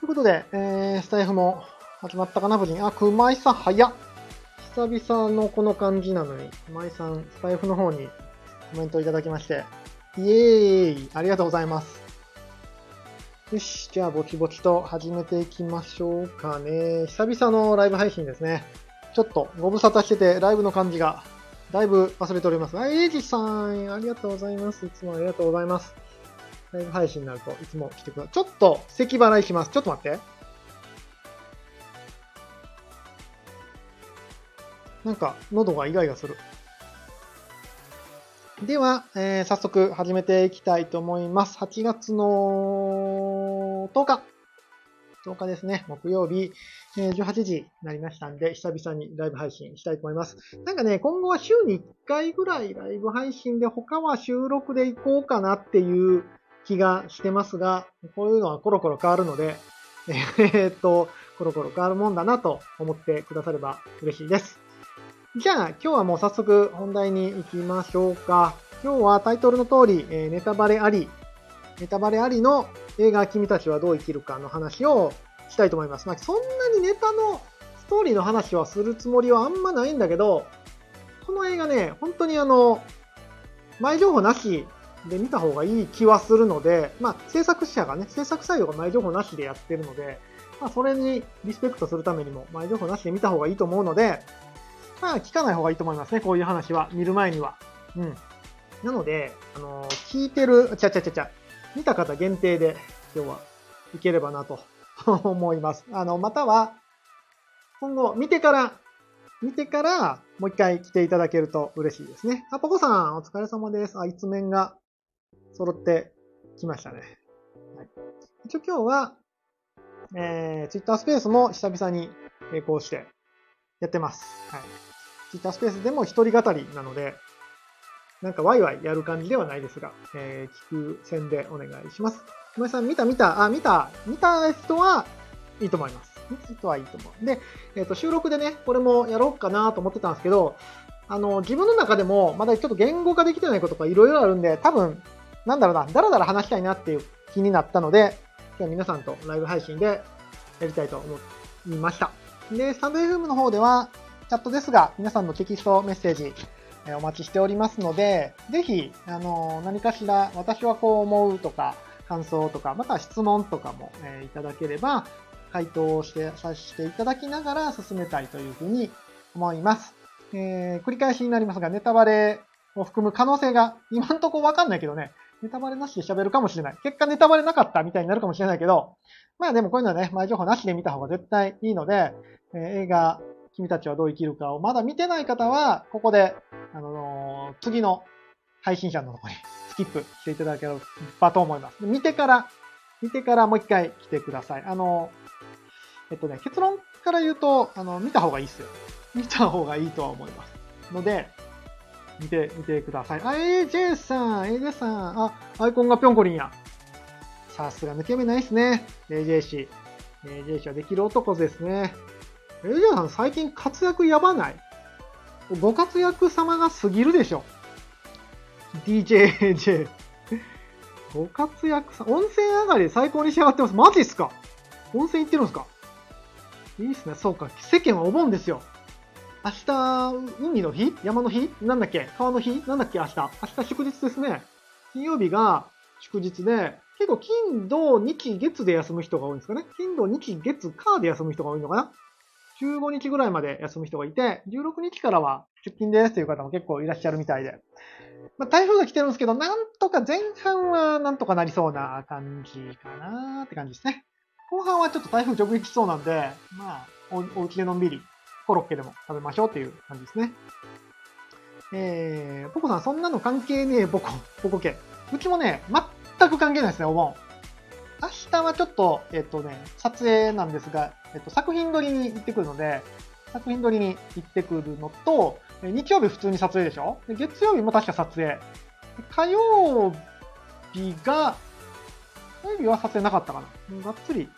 [0.00, 1.64] ということで、えー、スタイフも
[2.00, 2.80] 始まったかな、無事に。
[2.80, 3.92] あ、熊井さん、早っ。
[4.74, 8.08] 久々のこの感じなのに、熊井さん、スタイフの方に
[8.72, 9.64] コメントいただきまして、
[10.18, 12.03] イエーイありがとうございます。
[13.52, 17.04] よし、じゃあ、ぼちぼちと始めていきましょうかね。
[17.08, 18.64] 久々のライブ配信ですね。
[19.14, 21.22] ちょっとご無沙汰してて、ライブの感じが、
[21.70, 22.78] だいぶ忘れております。
[22.78, 24.86] あ、エイジさん、ありがとうございます。
[24.86, 25.94] いつもありがとうございます。
[26.72, 28.32] ライブ配信になるといつも来てください。
[28.32, 29.70] ちょっと咳払いします。
[29.70, 30.18] ちょっと待って。
[35.04, 36.34] なんか、喉がイガイガする。
[38.62, 41.58] では、えー、早速始めていきたいと思います。
[41.58, 43.33] 8月の
[43.88, 44.22] 10日。
[45.24, 45.84] 10日ですね。
[45.88, 46.52] 木曜日、
[46.98, 50.36] えー、18時になりましたんで、久々にライブ配信したいと思います。
[50.64, 56.24] なんかね、今後は週に1回ぐらいライブ配信で、他は収録でいこうかなっていう
[56.66, 59.56] 気がしてますが、こういうのはコロコロ変わるので、
[60.38, 61.08] えー、っと、
[61.38, 64.60] コロコロ変わるもんだなと思ってくだされば嬉しいです。
[65.36, 68.54] じゃあ、今日はもう早速本題に行きましょうか。
[68.84, 71.08] 今日はタイトルの通り、えー、ネタバレあり、
[71.80, 75.12] ネタバレありの映画君たちはどう生きるかの話を
[75.48, 76.06] したいと思います。
[76.06, 77.40] まあ、そんなにネタの
[77.78, 80.46] ストーリーの話はするつもりはあんまないんだけど、
[81.26, 82.82] この映画ね、本当にあの、
[83.80, 84.66] 前情報なし
[85.08, 90.18] で見た方がいい気はするので、まあ、制作者がね、制作作業が前情報なしでやってるので、
[90.60, 94.20] まあ、それにリスペクトするためにも前情報なしで見た方がいいと思うので、
[95.02, 96.88] まあ、聞かない方がいいと思いますね、こういう話は。
[96.92, 97.56] 見る前には。
[97.96, 98.14] うん。
[98.82, 101.30] なので、あのー、聞いてる、ちゃちゃちゃちゃ、
[101.76, 102.76] 見た方限定で
[103.14, 103.40] 今日は
[103.94, 104.60] いければなと
[105.06, 105.84] 思います。
[105.92, 106.74] あの、または、
[107.80, 108.72] 今後見てから、
[109.42, 112.46] 見てから、もう一回来ていただけると嬉しいですね。
[112.50, 113.98] あ、ポコさん、お疲れ様です。
[113.98, 114.76] あ、一面が
[115.52, 116.12] 揃って
[116.56, 117.18] きましたね。
[117.76, 117.90] はい、
[118.46, 119.16] 一応今日は、
[120.16, 122.10] えー、Twitter スペースも久々に
[122.50, 123.06] 並行して
[123.80, 124.24] やってます。
[124.50, 124.60] はい。
[125.30, 127.14] Twitter スペースでも一人語りなので、
[128.24, 132.24] なんかワイワイやる感じではないですが、えー、聞く線でお願いします。
[132.56, 135.04] 今井さん見た見た、あ、見た、見た人は
[135.60, 136.18] いいと思います。
[136.30, 137.24] 見た人はいいと思う。
[137.26, 137.38] で、
[137.76, 140.56] えっ、ー、と、収録でね、これもやろうかなと思ってたんですけど、
[141.06, 145.02] あの、自分の中でもまだちょっと言語化できてないことがいろいろあるんで、多分
[145.44, 147.02] なんだろうな、だらだら話したいなっていう
[147.34, 148.16] 気になったので、
[148.52, 150.02] 今日は皆さんとライブ配信で
[150.60, 151.18] やりたいと思
[151.66, 152.10] いました。
[152.50, 153.90] で、スタンド FM の方では、
[154.30, 156.32] チャットですが、皆さんのテキストメッセージ、
[156.96, 161.74] お待ちしておりますので、ぜひ、あの、何かしら、私はこう思うとか、
[162.08, 165.06] 感想とか、また質問とかも、えー、いただければ、
[165.52, 168.90] 回答をしてさせていただきながら進めたいというふうに
[169.34, 169.94] 思います。
[170.32, 172.40] えー、繰り返しになりますが、ネタバレ
[172.74, 175.12] を含む可能性が今んとこわかんないけどね、
[175.42, 176.76] ネタバレなしで喋るかもしれない。
[176.82, 178.96] 結果ネタバレなかったみたいになるかもしれないけど、
[179.38, 182.12] まあでもこういうのはね、前情報なしで見た方が絶対いいので、
[182.54, 183.20] えー、映画、
[183.56, 186.34] 君たちはどう生きるかをまだ見てない方は、ここで、
[186.74, 188.02] あの、次の
[188.62, 189.38] 配信者のところに
[189.70, 190.74] スキップしていただけれ
[191.20, 191.76] ばと思います。
[191.80, 192.48] 見てから、
[193.00, 194.64] 見てからもう一回来てください。
[194.66, 195.10] あの、
[196.10, 198.68] えっとね、結論から言うと、あの、見た方がいいっすよ。
[199.14, 200.54] 見た方がいいとは思います。
[200.92, 201.28] ので、
[202.20, 203.20] 見てみてください。
[203.22, 206.50] あ、AJ さん、AJ さん、あ、アイコンがぴょんこりんや。
[207.48, 208.84] さすが抜け目ないっすね。
[209.10, 209.68] AJ 氏。
[210.24, 211.92] AJ 氏はできる男ですね。
[212.64, 214.56] AJ さん最近活躍やばない？
[215.60, 217.44] ご活躍様が過ぎるでしょ。
[218.86, 219.86] DJJ。
[221.12, 223.74] ご活躍さ、温泉上がり最高に仕上がってます。
[223.74, 224.32] マジっすか？
[224.94, 225.66] 温泉行ってるんすか？
[226.80, 227.14] いいっすね。
[227.14, 227.50] そうか。
[227.60, 228.62] 世間はお盆ですよ。
[229.44, 230.94] 明日、海の日？
[231.04, 231.50] 山の日？
[231.60, 232.08] なんだっけ？
[232.16, 232.62] 川の日？
[232.66, 232.98] なんだっけ？
[232.98, 233.18] 明日。
[233.18, 233.28] 明
[233.62, 234.42] 日祝日ですね。
[234.94, 235.66] 金曜日が
[236.00, 239.66] 祝日で、結構金、土、日、月で休む人が多いんですかね。
[239.76, 241.92] 金、土、日、月、火で休む人が多いのかな？
[242.60, 247.58] 15日ぐらいまで休む人がいて、16日からは出勤ですという方も結構いらっしゃるみたいで。
[248.38, 254.04] まあ、台風が来てるんですけど、なんとか前半はなんとかなりそうな感じかなって感じですね。
[254.50, 258.00] 後半はちょっと台風直撃しそうなんで、まあ、お家でのんびり
[258.46, 260.32] コロッケでも食べましょうっていう感じですね。
[261.72, 264.10] えー、ポコさん、そんなの関係ねえ、ポコ、
[264.42, 264.76] ポコ系。
[265.12, 265.62] うちもね、
[266.18, 267.14] 全く関係ないですね、お盆。
[268.04, 272.82] 明日はちょっと、えっ、とね、撮影なんですが、えっ、と、作品撮りに行ってくるので、
[273.32, 276.98] 作品撮りに行ってくるのと、日曜日普通に撮影でしょ？
[277.08, 278.38] で月曜日も確か撮影。
[279.10, 279.92] 火曜
[280.72, 281.36] 日が、
[282.42, 283.82] 火曜日は撮影なかったかな。
[283.82, 284.28] がっつり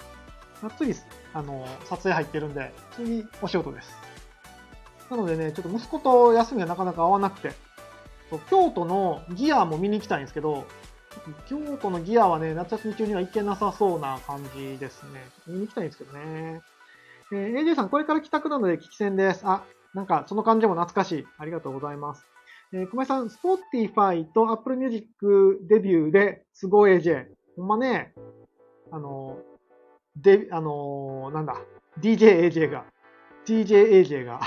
[0.62, 0.94] がっつり、
[1.34, 3.90] あの、撮影入ってるんで、次、お仕事です。
[5.10, 7.52] なのでね、ちょっと息子と休みがなかなか合わなくて、
[8.50, 10.64] 京都のギアも見に行きたいんですけど、
[11.48, 15.22] 京都のギアはね、夏休み中には行けなさそうな感じですね。
[15.46, 16.62] 見に行きたいんですけどね。
[17.32, 19.42] えー、AJ さん、これから帰宅なので聞き戦です。
[19.44, 19.64] あ、
[19.94, 21.26] なんかその感じも懐かしい。
[21.38, 22.26] ありがとうございます。
[22.72, 27.26] えー、小林さん、Spotify と Apple Music デビューで、都合 AJ。
[27.56, 28.14] ほんまね、
[28.90, 29.38] あの、
[30.16, 31.56] で、あの、なんだ、
[32.00, 32.84] DJAJ が、
[33.46, 34.40] DJAJ が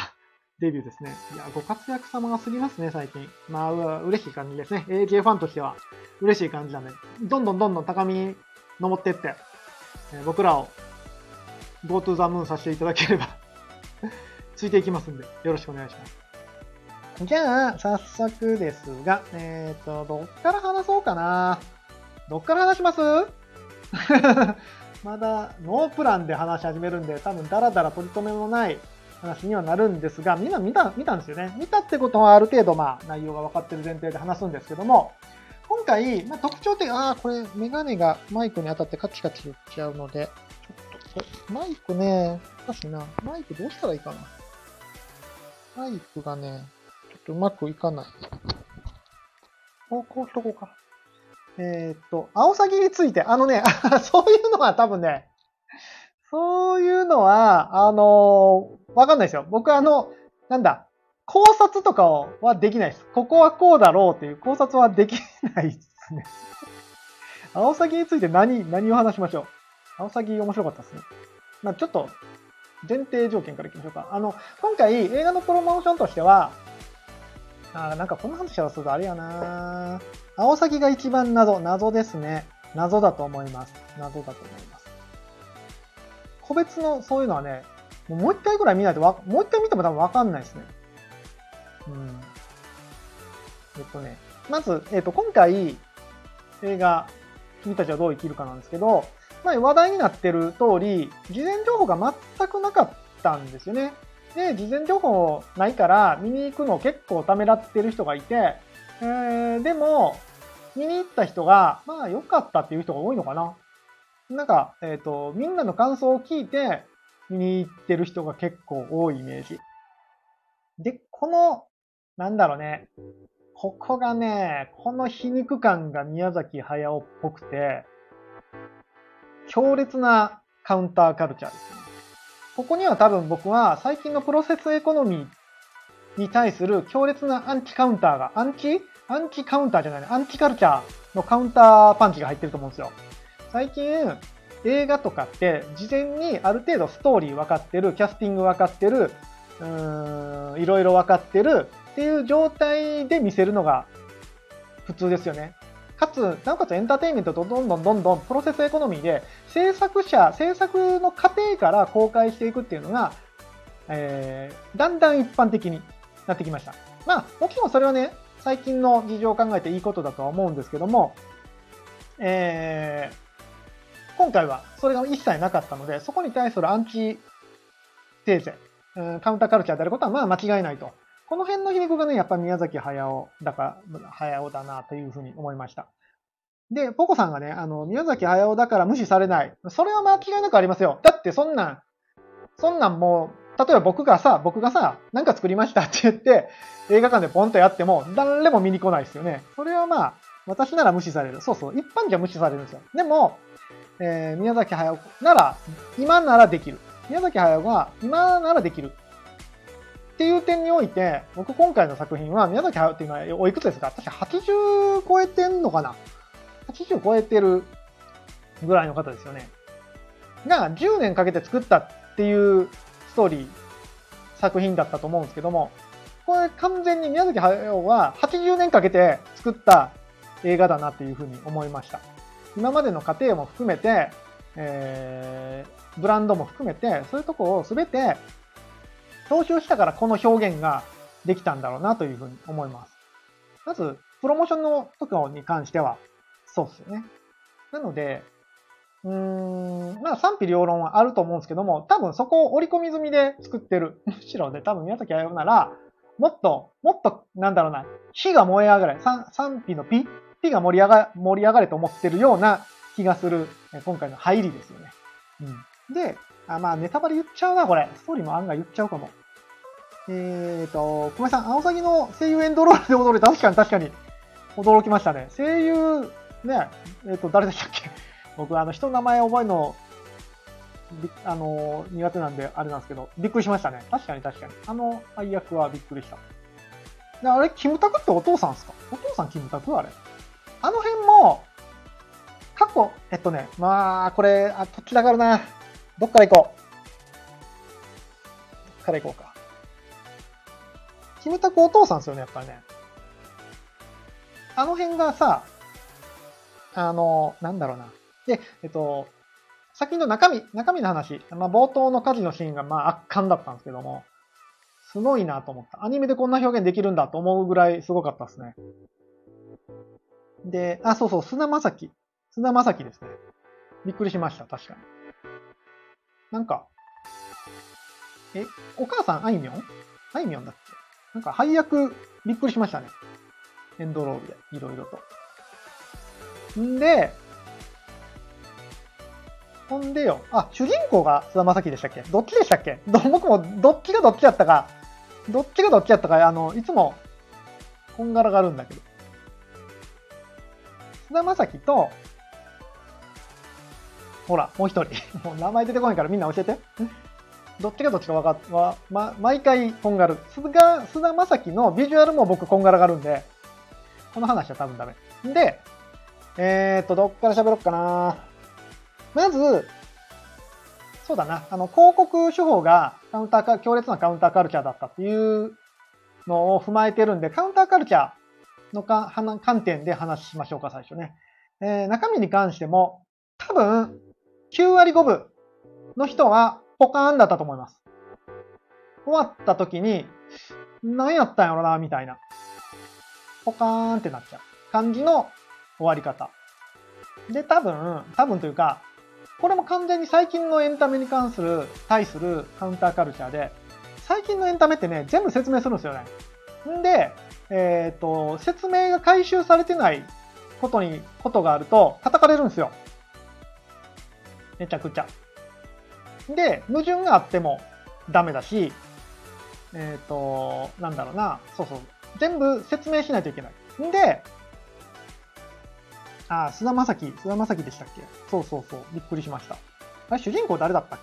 [0.59, 1.15] デビューですね。
[1.33, 3.29] いや、ご活躍様が過ぎますね、最近。
[3.49, 4.85] まあ、嬉しい感じですね。
[4.89, 5.75] AJ ファンとしては
[6.21, 6.91] 嬉しい感じなんで、
[7.21, 8.35] どんどんどんどん高みに
[8.79, 9.35] 登ってって、
[10.13, 10.67] えー、僕らを
[11.85, 13.29] Go to the Moon させていただければ
[14.55, 16.17] ついていきますんで、よろしくお願いします。
[17.25, 21.59] じゃあ、早速ですが、えっ、ー、と、どっから話そうかな。
[22.29, 23.01] どっから話します？
[25.03, 28.77] まだノープランで話し始めるんで、多分ダラダラ取り留めもない
[29.21, 31.53] 話にはなるんですが、みんな見た、見たんですよね。
[31.57, 35.11] 見たってことはある程度、まあ、内容が分かってる前提で話すんですけども、
[35.67, 40.29] 今回、まあ、特徴的、ああ、これ、メガネがマイクに当たってカチカチ言っちゃうので、
[41.13, 43.05] ちょっと、マイクね、おかしいな。
[43.23, 44.17] マイクどうしたらいいかな。
[45.75, 46.65] マイクがね、
[47.09, 48.05] ちょっとうまくいかない。
[49.89, 50.75] こう、こうしとこうか。
[51.57, 53.63] えー、っと、アオサギについて、あのね、
[54.03, 55.28] そういうのは多分ね、
[56.31, 59.45] そういうのは、あのー、わかんないですよ。
[59.49, 60.11] 僕あの、
[60.47, 60.87] なんだ、
[61.25, 62.05] 考察とか
[62.41, 63.05] はできないです。
[63.13, 65.19] ここはこうだろうっていう考察はでき
[65.55, 66.23] ないですね。
[67.53, 69.41] アオサギについて何、何を話しましょ
[69.99, 70.03] う？
[70.03, 71.01] アオサギ面白かったですね。
[71.63, 72.09] まあちょっと、
[72.87, 74.07] 前提条件からいきましょうか。
[74.11, 76.51] あの、今回映画のプロモーションとしては、
[77.73, 79.99] あなんかこの話をするとあれやな
[80.37, 82.47] アオサギが一番謎、謎ですね。
[82.73, 83.73] 謎だと思います。
[83.97, 84.78] 謎だと思います。
[86.49, 87.63] 個別のそういうのはね、
[88.09, 90.63] もう一回ぐらい見ないとわ、もう一回見ても多分わかんないですね。
[91.87, 92.21] うん。
[93.77, 94.17] えっとね、
[94.49, 95.77] まず、えっと、今回、
[96.63, 97.07] 映画、
[97.63, 99.05] 君たちはどう生きるかなんですけど、
[99.43, 102.89] まあ、話題になってる通り、事前情報が全くなかっ
[103.21, 103.93] たんですよね。
[104.35, 108.55] で、事前情報ないから見に行くのを結構ためらってる人がいて、
[109.01, 110.19] えー、でも、
[110.75, 113.53] 見に行った人が、まあ良かったっていう人が多いのかな。
[114.29, 116.83] なんか、えっ、ー、と、みんなの感想を聞いて
[117.29, 119.57] 見に行ってる人が結構多いイメージ。
[120.77, 121.65] で、この、
[122.15, 122.89] なんだろうね。
[123.55, 127.85] ここがね、この皮肉感が宮崎駿っぽくて、
[129.47, 131.79] 強烈なカウンターカルチャーですね。
[132.55, 138.81] ここには多分僕は最近のプロセスエコノミーに対する強烈なアンチカウンターが、アンチ？
[139.07, 140.07] アンチカウンターじゃないね。
[140.09, 140.81] アンチカルチャー
[141.15, 142.91] のカウンターパンチが入ってると思うんですよ。
[143.51, 144.17] 最近、
[144.65, 149.11] 映画とかって事前にある程度ストーリー分かってる、キャスティング分かってる、
[149.59, 153.85] うーん、いろいろ分かってるっていう状態で見せるのが
[154.85, 155.55] 普通ですよね。
[155.97, 163.11] かつ、なおかつエンターテインメントとどんどんどんどんプロセスエコノミーで制作者、制作の過程から公開していくっていうのが、
[163.87, 165.81] えー、だんだん一般的に
[166.27, 166.73] なってきました。
[167.05, 171.15] まあ、もちろんそれはね、最近の事情を考えていいことだとは思うんですけども、
[172.19, 173.28] えー、
[174.19, 177.17] 今回はそれが一切なかったので、そこに対するアンチ
[178.25, 178.53] テーゼ、
[179.21, 180.91] カウンターカルチャーであることはまあ間違いないと
[181.29, 185.87] この辺の皮肉がね、やっぱ宮崎駿だから、駿だなというふうに思いました。
[186.71, 189.53] で、ポコさんがね、あの、宮崎駿だから無視されない。
[189.69, 190.99] それは間違いなくありますよ。
[191.03, 191.79] だってそんなん、
[192.57, 196.49] そんなんもう、例えば僕がさ、僕がさ、なんか作りましたって言って、
[196.89, 199.43] 映画館でポンとやっても、誰も見に来ないですよね。
[199.55, 200.13] それはまあ、
[200.47, 201.41] 私なら無視される。
[201.41, 202.81] そうそう、一般じゃ無視されるんですよ。
[202.95, 203.37] でも、
[203.99, 205.57] えー、宮崎駿なら、
[205.97, 206.79] 今ならできる。
[207.09, 208.91] 宮崎駿が今ならできる。
[210.13, 213.91] っていう点において、僕今回の作品は、宮崎駿っていうのはおいくつですか？
[213.91, 215.95] 確か80超えてんのかな
[216.71, 217.63] ?80 超えてる
[218.63, 219.49] ぐらいの方ですよね。
[220.47, 222.67] が、10年かけて作ったっていう
[223.09, 223.47] ストーリー、
[224.37, 225.71] 作品だったと思うんですけども、
[226.25, 229.91] これ完全に宮崎駿は80年かけて作った
[230.43, 231.99] 映画だなっていうふうに思いました。
[232.59, 234.11] 今までの過程も含めて、
[234.57, 238.17] えー、ブランドも含めて、そういうとこをすべて
[239.29, 240.83] 踏襲したからこの表現が
[241.25, 242.93] できたんだろうなというふうに思います。
[243.65, 245.97] まず、プロモーションのとこに関しては、
[246.45, 247.03] そうですよね。
[247.71, 248.23] なので、
[249.05, 254.01] うーん、まあ賛否両論はあると思うんですけども、多分そこを織り込み済みで作ってる。
[254.07, 255.71] むしろね、多分宮崎駿なら、
[256.17, 260.05] もっと、もっと、なんだろうな、火が燃え上がれ、賛否のピ、
[260.41, 262.65] ピが盛り上が、盛り上がれと思ってるような
[262.95, 263.47] 気がする、
[263.85, 264.91] 今回の入りですよね。
[265.89, 265.93] うん。
[265.93, 266.17] で、
[266.47, 267.89] あ、まあ、ネタバレ言っちゃうな、これ。
[267.95, 269.09] ストーリーも案外言っちゃうかも。
[270.07, 273.27] えーと、小林さん、アオサギの声優エンドロールで踊れた？
[273.27, 273.91] 確かに確かに。
[274.57, 275.29] 驚きましたね。
[275.37, 276.11] 声優、
[276.43, 276.67] ね、
[277.05, 277.91] えっ、ー、と、誰でしたっけ？
[278.35, 279.75] 僕、あの、人の名前覚えるの、
[281.25, 283.83] あの、苦手なんで、あれなんですけど、びっくりしましたね。
[283.91, 284.53] 確かに確かに。
[284.65, 286.17] あの配役はびっくりした。
[287.21, 288.73] で、あれ、キムタクってお父さんですか？
[288.91, 289.77] お父さんキムタク？
[289.77, 289.89] あれ。
[290.61, 291.43] あの辺も、
[292.55, 295.41] 過去、えっとね、まあ、これ、あ、どっちだからな。
[295.97, 296.59] どっから行こう。
[298.77, 299.33] どっから行こうか。
[301.21, 302.61] キムタクお父さんですよね、やっぱりね。
[304.55, 305.43] あの辺がさ、
[306.73, 307.87] あの、なんだろうな。
[308.27, 309.07] で、えっと、
[309.73, 314.03] 先の中身、中身の話、まあ、冒頭の火事のシーンがまあ圧巻だったんですけども、
[314.91, 315.85] すごいなと思った。
[315.85, 318.55] アニメでこんな表現できるんだと思うぐらいすごかったですね。
[320.45, 321.91] で、あ、そうそう、菅田将暉。
[322.31, 323.07] 菅田将暉ですね。
[323.85, 324.79] びっくりしました、確かに。
[326.31, 326.65] なんか、
[328.35, 328.45] え、
[328.77, 329.63] お母さんあいみょん？
[330.13, 330.59] あいみょんだっけ？
[331.15, 332.87] なんか配役びっくりしましたね。
[333.79, 334.99] エンドロールで、いろいろと。
[336.59, 337.11] んで、
[339.67, 342.01] ほんでよ、あ、主人公が菅田将暉でしたっけ？
[342.01, 342.79] どっちでしたっけ？
[342.87, 344.67] ど僕もどっちがどっちやったか、
[345.29, 346.95] どっちがどっちやったか、あの、いつも、
[347.97, 348.81] こんがらがるんだけど。
[351.09, 351.89] 菅田将暉と、
[354.27, 354.93] ほら、もう一人。
[355.27, 356.59] もう名前出てこないからみんな教えて。
[357.59, 360.17] どっちがどっちか分かっ、わ、ま、毎回こんがる。
[360.29, 363.23] 菅田、菅田将暉のビジュアルも僕こんがらがるんで、
[364.13, 364.95] この話は多分ダメ。
[365.33, 365.59] で、
[366.37, 368.17] えー、っと、どっから喋ろっかな。
[369.15, 369.67] まず、
[371.07, 375.53] そうだな、あの、広告手法がカウンターか、強烈なカウンターカルチャーだったっていう
[376.27, 378.18] のを踏まえてるんで、カウンターカルチャー
[378.73, 381.15] のか観点で話しましょうか、最初ね。
[381.61, 383.03] えー、中身に関しても、
[383.37, 383.99] 多分、
[384.53, 385.25] 9割5分
[385.97, 387.81] の人はポカーンだったと思います。
[389.05, 390.05] 終わった時に、
[390.83, 392.17] 何やったんやろな、みたいな。
[393.43, 395.27] ポカーンってなっちゃう感じの
[395.77, 396.29] 終わり方。
[397.29, 398.81] で、多分、多分というか、
[399.41, 403.51] これも完全に最近のエンタメに関する、対するカウンターカルチャーで、
[403.97, 406.05] 最近のエンタメってね、全部説明するんですよね。
[406.79, 407.11] んで、
[407.49, 410.05] えっ、ー、と、説明が回収されてない
[410.61, 412.71] ことに、ことがあると叩かれるんですよ。
[414.59, 415.07] めちゃくちゃ。
[416.29, 417.61] で、矛盾があっても
[418.11, 418.71] ダメだし、
[419.73, 421.79] えっ、ー、と、なんだろうな、そうそう、
[422.19, 423.81] 全部説明しないといけない。
[423.81, 424.21] んで、
[426.27, 428.03] あ、菅田将暉、菅田将暉でしたっけ？
[428.29, 429.57] そうそうそう、びっくりしました。
[430.09, 430.99] あれ、主人公誰だったっ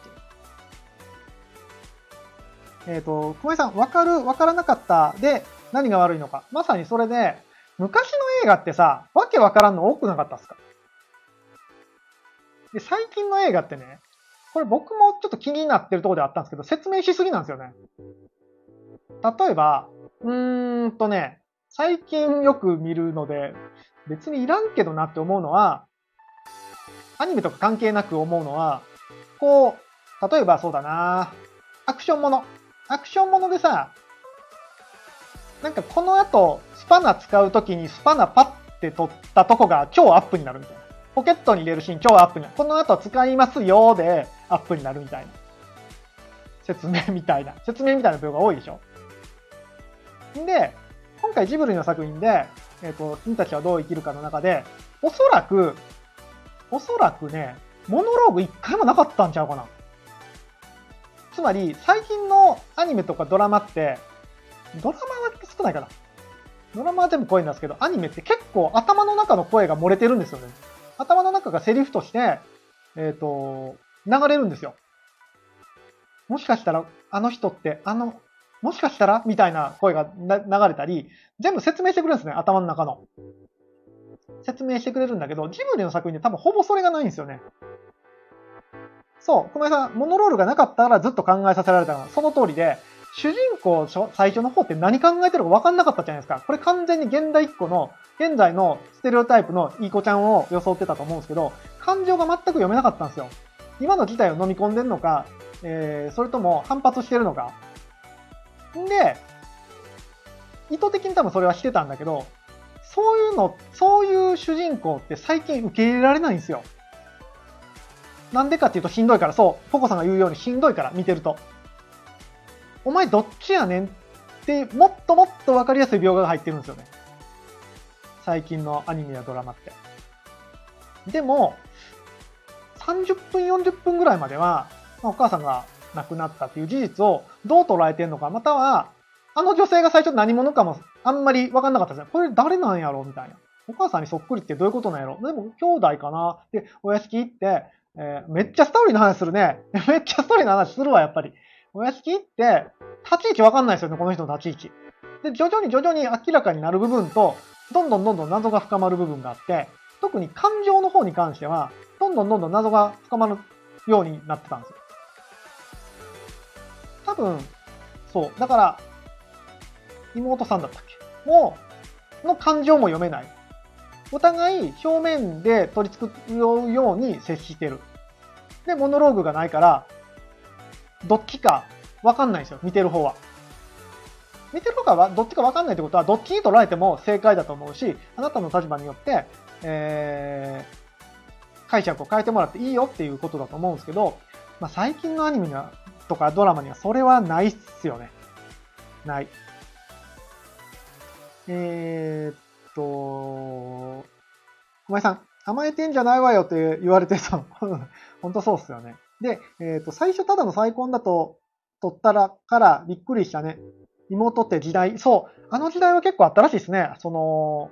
[2.87, 2.93] け？
[2.93, 5.45] えっ、ー、と、熊井さん、わかる、わからなかったで、
[5.77, 6.45] 何が悪いのか。
[6.53, 7.37] まさにそれで、
[7.77, 10.57] 昔の映画ってさ、わけわからんの多くなかったっすか
[12.73, 13.99] で、最近の映画ってね、
[14.55, 17.75] これ僕もちょっと気になってるところであったんですけど、説明しすぎなんですよね。
[19.23, 19.87] 例えば、
[20.23, 23.53] うーんとね、最近よく見るので、
[24.09, 25.85] 別にいらんけどなって思うのは、
[27.19, 28.81] アニメとか関係なく思うのは、
[29.39, 31.35] こう、例えばそうだな
[31.85, 32.45] アクションもの。
[32.89, 33.93] アクションものでさ、
[35.63, 38.43] なんかこの後、スパナ使うときにスパナパ
[38.77, 40.83] ッて取ったとこが超アップになるみたいな。
[41.15, 42.57] ポケットに入れるシーン超アップになる。
[42.57, 45.33] この後使いますよでアップになるみたいな。
[46.63, 47.55] 説明みたいな。
[47.65, 48.81] 説明みたいな部分が多いでしょ。
[50.39, 50.75] んで、
[51.23, 52.47] 今回ジブリの作品で、
[52.83, 54.65] えっ、ー、と、君たちはどう生きるかの中で、
[55.01, 55.75] おそらく、
[56.71, 57.57] おそらくね、
[57.89, 59.65] モノローグ一回もなかったんちゃうかな。
[61.33, 63.99] つまり、最近のアニメとかドラマって、
[64.83, 65.16] ドラマ
[65.57, 65.89] 少ないかな。
[66.75, 70.49] ドラマは全部声なんですけど、アニメって結構頭の中の声が漏れてるんですよね。
[70.99, 72.39] 頭の中がセリフとして、
[72.97, 74.75] えっ、ー、と、流れるんですよ。
[76.29, 78.21] もしかしたら、あの人って、あの、
[78.63, 81.09] もしかしたらみたいな声が流れたり、
[81.41, 83.05] 全部説明してくれるんですね、頭の中の。
[84.43, 87.41] 説明してくれるんだけど、ジブリの作品で多分ほぼそれがないんですよね。
[89.21, 92.79] そう、小林さん、モノロールがなかったらずっと考えさせられたのはその通りで、
[93.19, 96.43] 主人公最初の方って何考えてるか分かんなかったじゃないですか。
[96.47, 103.29] これ完全に現代一個の、現在のステレオタイプのいい子ちゃんを装ってたと思うんですけど、感情が全く読めなかったんですよ。
[103.81, 105.25] 今の事態を飲み込んでるのか、
[105.63, 107.53] えー、それとも反発してるのか。
[108.79, 109.17] んで、
[110.71, 112.27] 意図的に多分それはしてたんだけど、
[112.83, 116.63] そういうの、そういう主人公って最近受け入れられないんですよ。
[118.35, 121.37] なんでかっていうとしんどいから、そう、ポコさんが言うようにしんどいから見てると。
[122.87, 123.85] お前どっちやねん？
[123.87, 123.89] っ
[124.47, 126.85] て、もっともっとわかりやすい描画が入ってるんですよね。
[128.25, 129.73] 最近のアニメやドラマって。
[131.11, 131.57] でも、
[132.79, 134.69] 30分、40分ぐらいまでは、
[135.03, 135.65] まあ、お母さんが
[135.97, 138.91] 亡くなったっていう事実をどう捉えてんのか、または、
[139.35, 142.11] あの女性が最初何者かもあんまり分かんなかったですね。
[142.13, 143.03] これ誰なんやろ？
[143.03, 143.35] みたいな。
[143.67, 145.19] お母さんにそっくりってどういうことなんやろ？
[145.21, 146.39] でも兄弟かな？
[146.53, 147.65] で、お屋敷行って、
[147.99, 149.59] えー、めっちゃストーリーの話するね。
[149.89, 151.35] めっちゃストーリーの話するわ、やっぱり。
[151.79, 152.65] お屋敷って、
[153.05, 154.73] 立ち位置分かんないですよね、この人の立ち位置。
[155.23, 157.37] で、徐々に徐々に明らかになる部分と、
[157.71, 159.69] どんどんどんどん謎が深まる部分があって、
[160.01, 163.37] 特に感情の方に関しては、どんどんどんどん謎が深まる
[163.87, 164.77] ようになってたんですよ。
[167.05, 167.39] 多分、
[168.11, 168.41] そう。
[168.41, 168.79] だから、
[170.15, 171.31] 妹さんだったっけ？
[171.31, 171.59] も
[172.25, 173.27] う、の感情も読めない。
[174.13, 177.81] お互い表面で取り付くように接してる。
[178.65, 179.87] で、モノローグがないから、
[181.05, 181.65] どっちか
[182.03, 183.15] わかんないんですよ、見てる方は。
[184.53, 189.27] 見てる方はどっちかわかんないってことは、どっちに取られても正解だと思うし、あなたの立場によって、
[189.63, 194.19] えー、解釈を変えてもらっていいよっていうことだと思うんですけど、
[194.61, 195.73] まあ、最近のアニメには
[196.09, 198.11] とかドラマにはそれはないっすよね。
[199.05, 199.29] ない。
[201.49, 204.05] えー、っと、お
[204.89, 207.47] 前さん、甘えてんじゃないわよって言われてたの。
[208.23, 208.97] 本当そうっすよね。
[209.21, 211.39] で、えー、っと、最初ただの再婚だと
[211.81, 213.59] 取ったらからびっくりしたね。
[214.11, 216.93] 妹って時代、そう、あの時代は結構あったらしいですね。
[216.99, 217.71] その、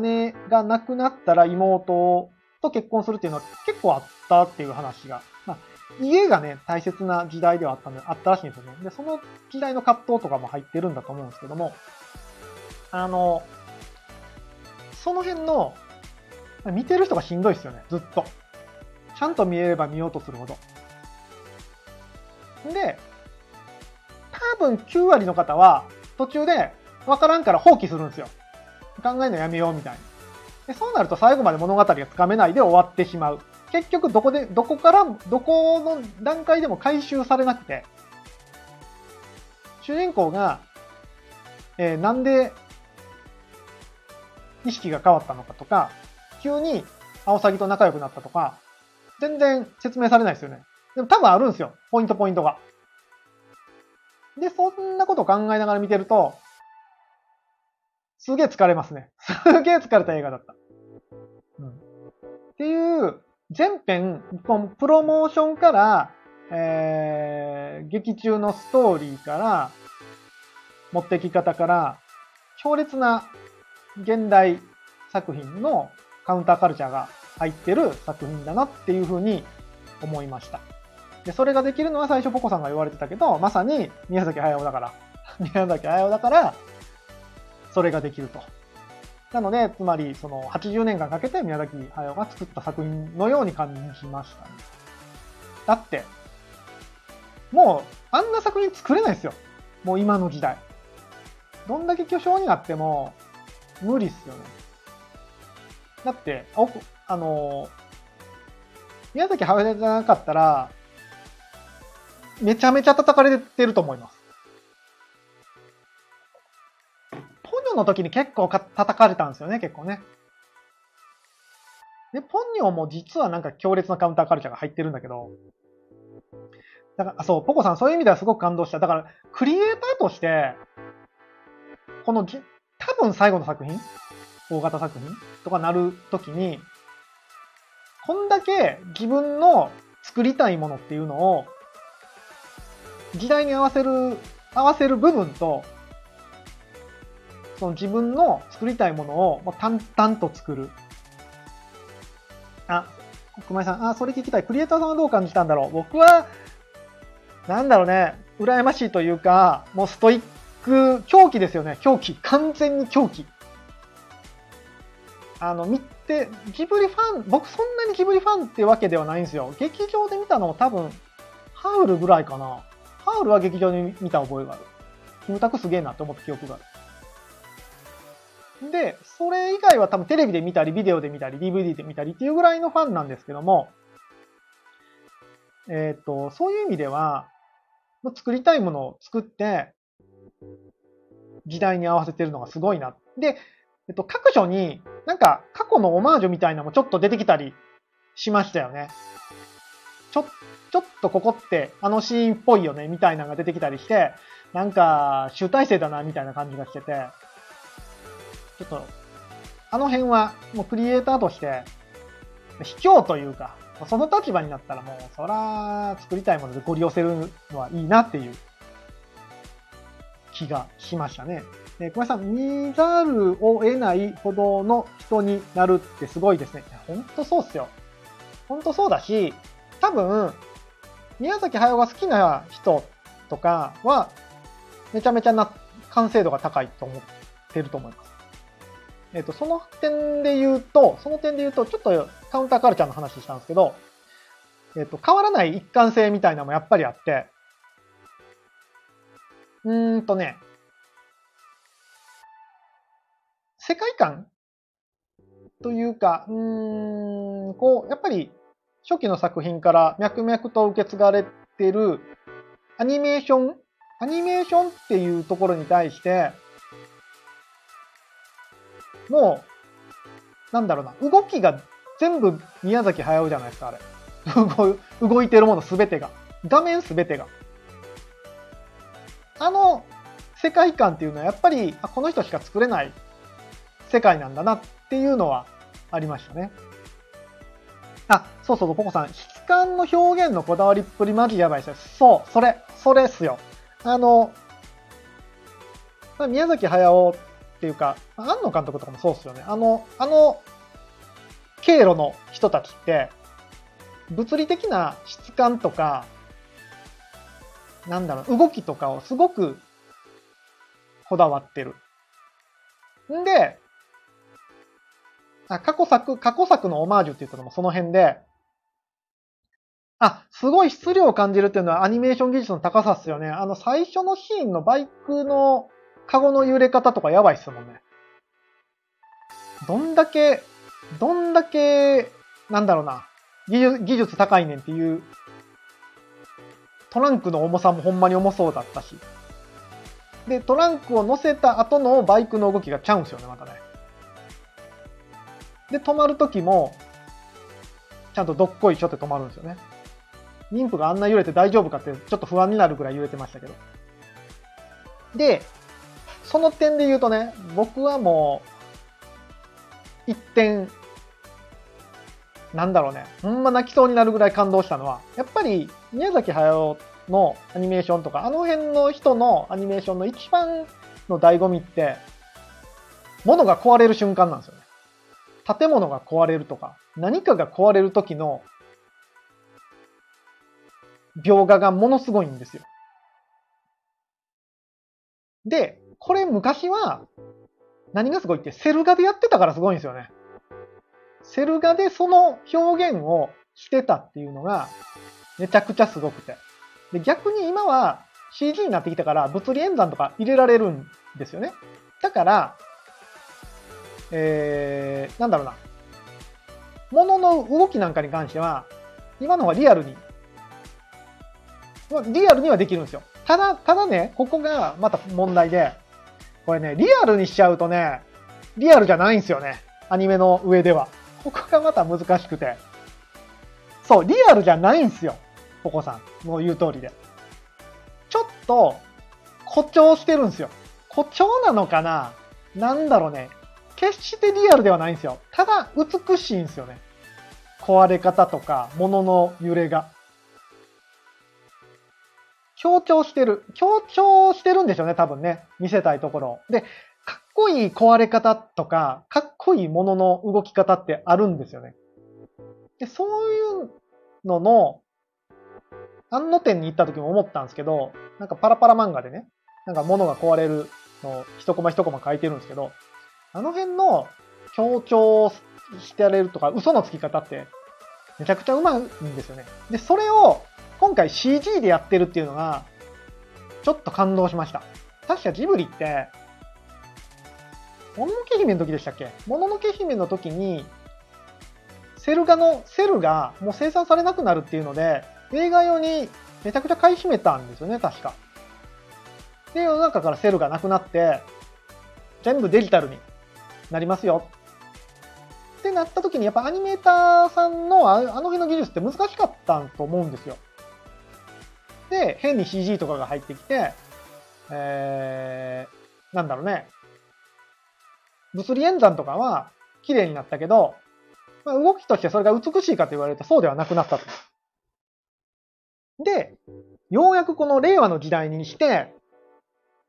[0.00, 2.30] 姉が亡くなったら妹
[2.62, 5.22] と結婚するっていうのは結構あったっていう話が。
[5.46, 5.58] まあ、
[6.00, 8.76] 家がね、大切な時代ではあったのあったらしいんですよね。
[8.82, 11.72] で、その時代の葛藤とかも入ってるんだと思うんですけども、
[12.90, 13.42] あの、
[14.92, 15.74] その辺の、
[16.66, 18.24] 見てる人がしんどいですよね、ずっと。
[19.18, 20.56] ちゃんと見えれば見ようとするほど。
[22.72, 22.98] で、
[24.30, 25.84] 多分9割の方は
[26.16, 26.72] 途中で
[27.06, 28.28] わからんから放棄するんですよ。
[29.02, 29.98] 考えるのやめようみたいな。
[30.72, 33.40] でそうなると最後まで物語がつかめないで終わってしまう。
[33.72, 37.84] 結局どこで、どこから、どこの段階でも回収されなくて、
[39.82, 40.60] 主人公が、
[41.76, 42.52] えー、なんで
[44.64, 45.90] 意識が変わったのかとか、
[46.40, 46.84] 急に
[47.26, 48.58] アオサギと仲良くなったとか、
[49.20, 50.62] 全然説明されないですよね。
[50.94, 51.74] でも多分あるんですよ。
[51.90, 52.58] ポイントポイントが。
[54.40, 56.34] で、そんなことを考えながら見てると、
[58.18, 59.10] すげえ疲れますね。
[59.18, 60.54] すげえ疲れた映画だった。
[61.58, 61.68] うん。
[61.68, 61.72] っ
[62.56, 66.10] ていう、全編、このプロモーションから、
[66.50, 69.70] えー、劇中のストーリーから、
[70.92, 71.98] 持ってき方から、
[72.60, 73.28] 強烈な
[74.02, 74.58] 現代
[75.12, 75.90] 作品の
[76.24, 79.44] カウンターカルチャーが入ってる作品だなっていうふうに
[80.02, 80.60] 思いました。
[81.24, 84.92] で、それができるのは最初ポコさんが言われてたけど、まさに宮崎駿だから、
[85.38, 86.54] 宮崎駿だから、
[87.72, 88.42] それができると。
[89.32, 94.50] なので、つまり、その80年間かけて宮崎駿が作った作品のように感じましたね。
[95.66, 96.02] だって、
[97.52, 99.34] もう、あんな作品作れないですよ。
[99.84, 100.56] もう今の時代。
[101.66, 103.12] どんだけ巨匠になっても、
[103.82, 104.40] 無理っすよね。
[106.08, 106.46] だって、
[107.06, 107.68] あの、
[109.12, 110.70] 宮崎駿じゃなかったら、
[112.40, 114.18] めちゃめちゃ叩かれてると思います。
[117.42, 120.00] ポニョの時に結構か叩かれたんですよね、結構ね。
[122.14, 125.30] で、ポニョも実はなんか強烈なカウンターカルチャーが入ってるんだけど、
[126.96, 128.78] だからあ、そう、ポコさんそういう意味ではすごく感動した。
[128.78, 130.54] だから、クリエイターとして、
[132.06, 132.40] このじ、
[132.78, 133.78] 多分最後の作品
[134.50, 136.60] 大型作品とかなるときに、
[138.06, 139.70] こんだけ自分の
[140.02, 141.44] 作りたいものっていうのを
[143.14, 144.16] 時代に合わせる、
[144.54, 145.62] 合わせる部分と、
[147.58, 150.70] その自分の作りたいものを淡々と作る。
[152.66, 152.86] あ、
[153.46, 154.44] 熊井さん、あ、それ聞きたい。
[154.44, 156.26] クリエイターさんはどう感じたんだろう僕は、
[157.46, 160.22] なんだろうね、羨ましいというか、もうストイッ
[160.64, 161.78] ク、狂気ですよね。
[161.80, 162.14] 狂気。
[162.22, 163.26] 完全に狂気。
[165.40, 169.54] あの、見て、ジブリファン、僕そんなにジブリファンってわけではないんですよ。
[169.58, 170.90] 劇場で見たのも多分、
[171.54, 172.64] ハウルぐらいかな。
[173.04, 174.62] ハウルは劇場に見た覚えがある。
[175.26, 176.58] キムタクすげえなって思った記憶があ
[178.62, 178.70] る。
[178.72, 183.68] で、それ以外は多分テレビで見たり、ビデオで見たり、DVD で見たりっていうぐらいのファンなんですけども、
[185.70, 187.28] えっ、ー、と、そういう意味では、
[188.16, 189.72] 作りたいものを作って、
[191.46, 192.96] 時代に合わせてるのがすごいな。
[193.16, 193.36] で、
[193.88, 197.54] えっと、各所になんか過去のオマージュみたいなのもちょっと出てきたり
[198.14, 198.88] しましたよね。
[200.10, 200.24] ちょ、
[200.70, 204.12] ちょっとここってあのシーンっぽいよねみたいなのが出てきたりして、
[204.52, 207.06] なんか集大成だなみたいな感じがしてて、
[208.58, 208.86] ちょっと、
[209.70, 211.62] あの辺はもうクリエイターとして、
[212.62, 213.54] 卑怯というか、
[213.86, 218.34] その立場になったらもう、そら、作りたいものでご利用せるのはいいなっていう
[220.32, 221.42] 気がしましたね。
[221.80, 226.64] え小林さん、見ざるを得ないほどの人になるってすごいですね。
[226.86, 227.68] ほんとそうっすよ。
[228.48, 229.32] ほんとそうだし、
[229.80, 230.32] 多分、
[231.20, 232.82] 宮崎駿が好きな人
[233.28, 234.10] とかは、
[234.92, 235.52] めちゃめちゃな、
[235.90, 237.02] 完成度が高いと思っ
[237.52, 238.10] てると思います。
[239.14, 243.74] えっ、ー、と、その点で言うと、その点で言うと、ちょっとカウンターカルチャーの話したんですけど、
[244.76, 247.26] えっ、ー、と、変わらない一貫性みたいなのもやっぱりあって、
[249.64, 250.36] うーんとね、
[253.68, 254.26] 世界観
[255.62, 258.30] というか、うん、こう、やっぱり
[258.88, 261.26] 初期の作品から脈々と受け継がれ
[261.58, 262.00] てる
[262.78, 263.56] アニメーション
[264.00, 266.30] アニメーションっていうところに対して、
[269.10, 269.44] も
[270.50, 271.60] う、なんだろうな、動きが
[272.00, 273.78] 全部宮崎駿じゃないですか、あれ。
[275.06, 276.08] 動いてるものすべてが。
[276.46, 277.26] 画面すべてが。
[279.38, 279.84] あの
[280.40, 282.92] 世界観っていうのはやっぱり、あこの人しか作れない
[283.88, 285.46] 世界なんだなっていうのは
[285.90, 286.50] ありましたね。
[288.08, 289.08] あ、そうそう、ポコさん。
[289.12, 291.74] 質感の表現のこだわりっぷりマジやばいですよ。
[291.98, 293.38] そう、それ、それっすよ。
[293.84, 294.32] あの、
[296.28, 297.14] 宮崎駿
[297.56, 299.44] っていうか、庵野監督とかもそうっすよね。
[299.46, 300.40] あの、あの、
[301.60, 303.10] 経路の人たちって、
[304.10, 306.06] 物理的な質感とか、
[307.86, 309.58] なんだろう、動きとかをすごく
[311.08, 311.74] こだわってる。
[313.12, 313.58] んで、
[315.48, 318.18] 過去作、過去作のオマージュっていうのもその辺で、
[319.98, 323.28] あ、すごい質量を感じるっていうのはアニメーション技術の高さっすよね。
[323.28, 325.68] あの最初のシーンのバイクの
[326.06, 327.80] カゴの揺れ方とかやばいっすもんね。
[329.66, 330.42] どんだけ、
[331.00, 332.12] どんだけ、
[332.48, 333.06] なんだろうな、
[333.48, 335.02] 技術技術高いねんっていう、
[336.90, 338.96] トランクの重さもほんまに重そうだったし。
[340.28, 343.67] で、トランクを乗せた後のバイクの動きがちゃうんすよね、またね。
[345.70, 346.74] で、止まるときも、
[348.14, 349.56] ちゃんとどっこいしょって止まるんですよね。
[350.52, 353.54] 妊婦があんな揺れて大丈夫かってちょっと不安になるぐらい揺れてましたけど。
[355.14, 355.42] で、
[356.24, 358.42] その点で言うとね、僕はも
[360.06, 360.68] う、一点、
[362.54, 366.78] なんだろうね、ほんま泣きそうになるぐらい感動したのは、やっぱり宮崎駿
[367.08, 370.66] のアニメーションとか、あの辺の人のアニメーションの一番
[371.08, 371.96] の醍醐味って、
[373.24, 374.62] 物が壊れる瞬間なんですよね。
[375.56, 378.42] 建物が壊れるとか、何かが壊れる時の
[381.24, 382.62] 描画がものすごいんですよ。
[385.46, 387.02] で、これ昔は、
[387.94, 390.10] 何がすごいって、セル画でやってたからすごいんですよね。
[391.22, 394.68] セル画でその表現をしてたっていうのが、
[395.38, 396.36] めちゃくちゃすごくて。
[396.92, 400.86] で、逆に今は CG になってきたから物理演算とか入れられるん
[401.18, 401.52] ですよね。
[402.02, 402.56] だから、
[404.10, 405.54] えー、なんだろうな。
[406.90, 408.64] 物の動きなんかに関しては、
[409.20, 409.96] 今の方がリアルに、
[412.06, 413.02] リアルにはできるんですよ。
[413.26, 415.72] ただ、ただね、ここがまた問題で、
[416.46, 418.00] これね、リアルにしちゃうとね、
[418.56, 419.60] リアルじゃないんですよね。
[419.90, 420.88] アニメの上では。
[421.22, 422.56] ここがまた難しくて。
[423.84, 425.14] そう、リアルじゃないんですよ。
[425.62, 426.90] ポコさんの言う通りで。
[428.08, 428.76] ちょっと、
[429.44, 430.48] 誇張してるんですよ。
[430.88, 432.12] 誇張なのかな？
[432.54, 433.28] なんだろうね。
[433.78, 435.18] 決してリアルではないんですよ。
[435.30, 436.80] ただ、美しいんですよね。
[437.60, 439.86] 壊れ方とか、物の揺れが。
[442.56, 443.44] 強調してる。
[443.54, 445.44] 強調してるんでしょうね、多分ね。
[445.60, 446.40] 見せたいところ。
[446.50, 446.62] で、
[447.04, 451.76] かっこいい壊れ方とか、かっこいいものの動き方ってあるんですよね。
[452.80, 453.70] で、そういう
[454.24, 454.80] のの、
[456.10, 459.28] 安野店に行った時も思ったんですけど、なんかパラパラ漫画でね、
[459.66, 460.68] なんか物が壊れる
[461.04, 462.72] のを一コマ一コマ書いてるんですけど、
[463.32, 464.08] あの辺の
[464.54, 465.32] 強調
[465.80, 467.46] してやれるとか、嘘のつき方って
[468.18, 469.44] めちゃくちゃうまいんですよね。
[469.70, 470.42] で、それを
[470.80, 472.64] 今回 CG でやってるっていうのが、
[473.62, 474.62] ちょっと感動しました。
[475.06, 476.08] 確かジブリって、
[477.96, 479.10] もののけ姫の時でしたっけ？
[479.26, 480.64] もののけ姫の時に、
[481.96, 486.08] セル画の、セルがもう生産されなくなるっていうので、映画用に
[486.44, 488.14] めちゃくちゃ買い占めたんですよね、確か。
[489.52, 491.20] で、世の中からセルがなくなって、
[492.22, 492.98] 全部デジタルに
[493.70, 494.28] なりますよ。
[495.58, 500.36] ってなった時に、やっぱアニメーターさんのあの辺の技術って難しかったと思うんですよ。
[501.90, 503.72] で、変に CG とかが入ってきて、
[504.50, 506.68] えー、なんだろうね。
[508.34, 509.50] 物理演算とかは
[509.82, 510.74] 綺麗になったけど、
[511.44, 514.04] まあ、動きとしてそれが美しいかと言われるとそうではなくなったと。
[516.04, 516.36] で、
[516.90, 518.94] ようやくこの令和の時代にして、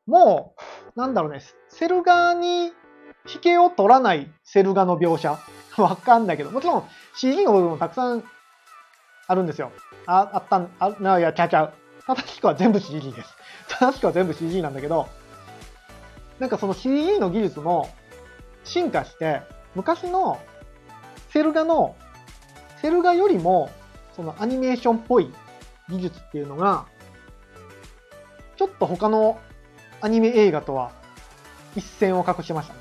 [0.08, 0.56] も
[0.96, 2.74] う、なんだろうね、セル画に
[3.28, 5.38] 引けを取らないセル画の描写
[5.78, 6.84] わかんないけど、もちろん
[7.16, 8.24] CG の部分もたくさん
[9.28, 9.72] あるんですよ。
[10.06, 11.74] あ、あったん、あ、な、いや、ちゃちゃう。
[12.08, 13.36] 正しくは全部 CG です。
[13.68, 15.08] 正しくは全部 CG なんだけど、
[16.40, 17.90] なんかその CG の技術も
[18.64, 19.42] 進化して、
[19.76, 20.40] 昔の
[21.30, 21.96] セル画の、
[22.82, 23.70] セル画よりも、
[24.16, 25.32] そのアニメーションっぽい
[25.90, 26.86] 技術っていうのが、
[28.58, 29.40] ちょっと他の
[30.02, 30.92] アニメ映画とは
[31.76, 32.79] 一線を画しました。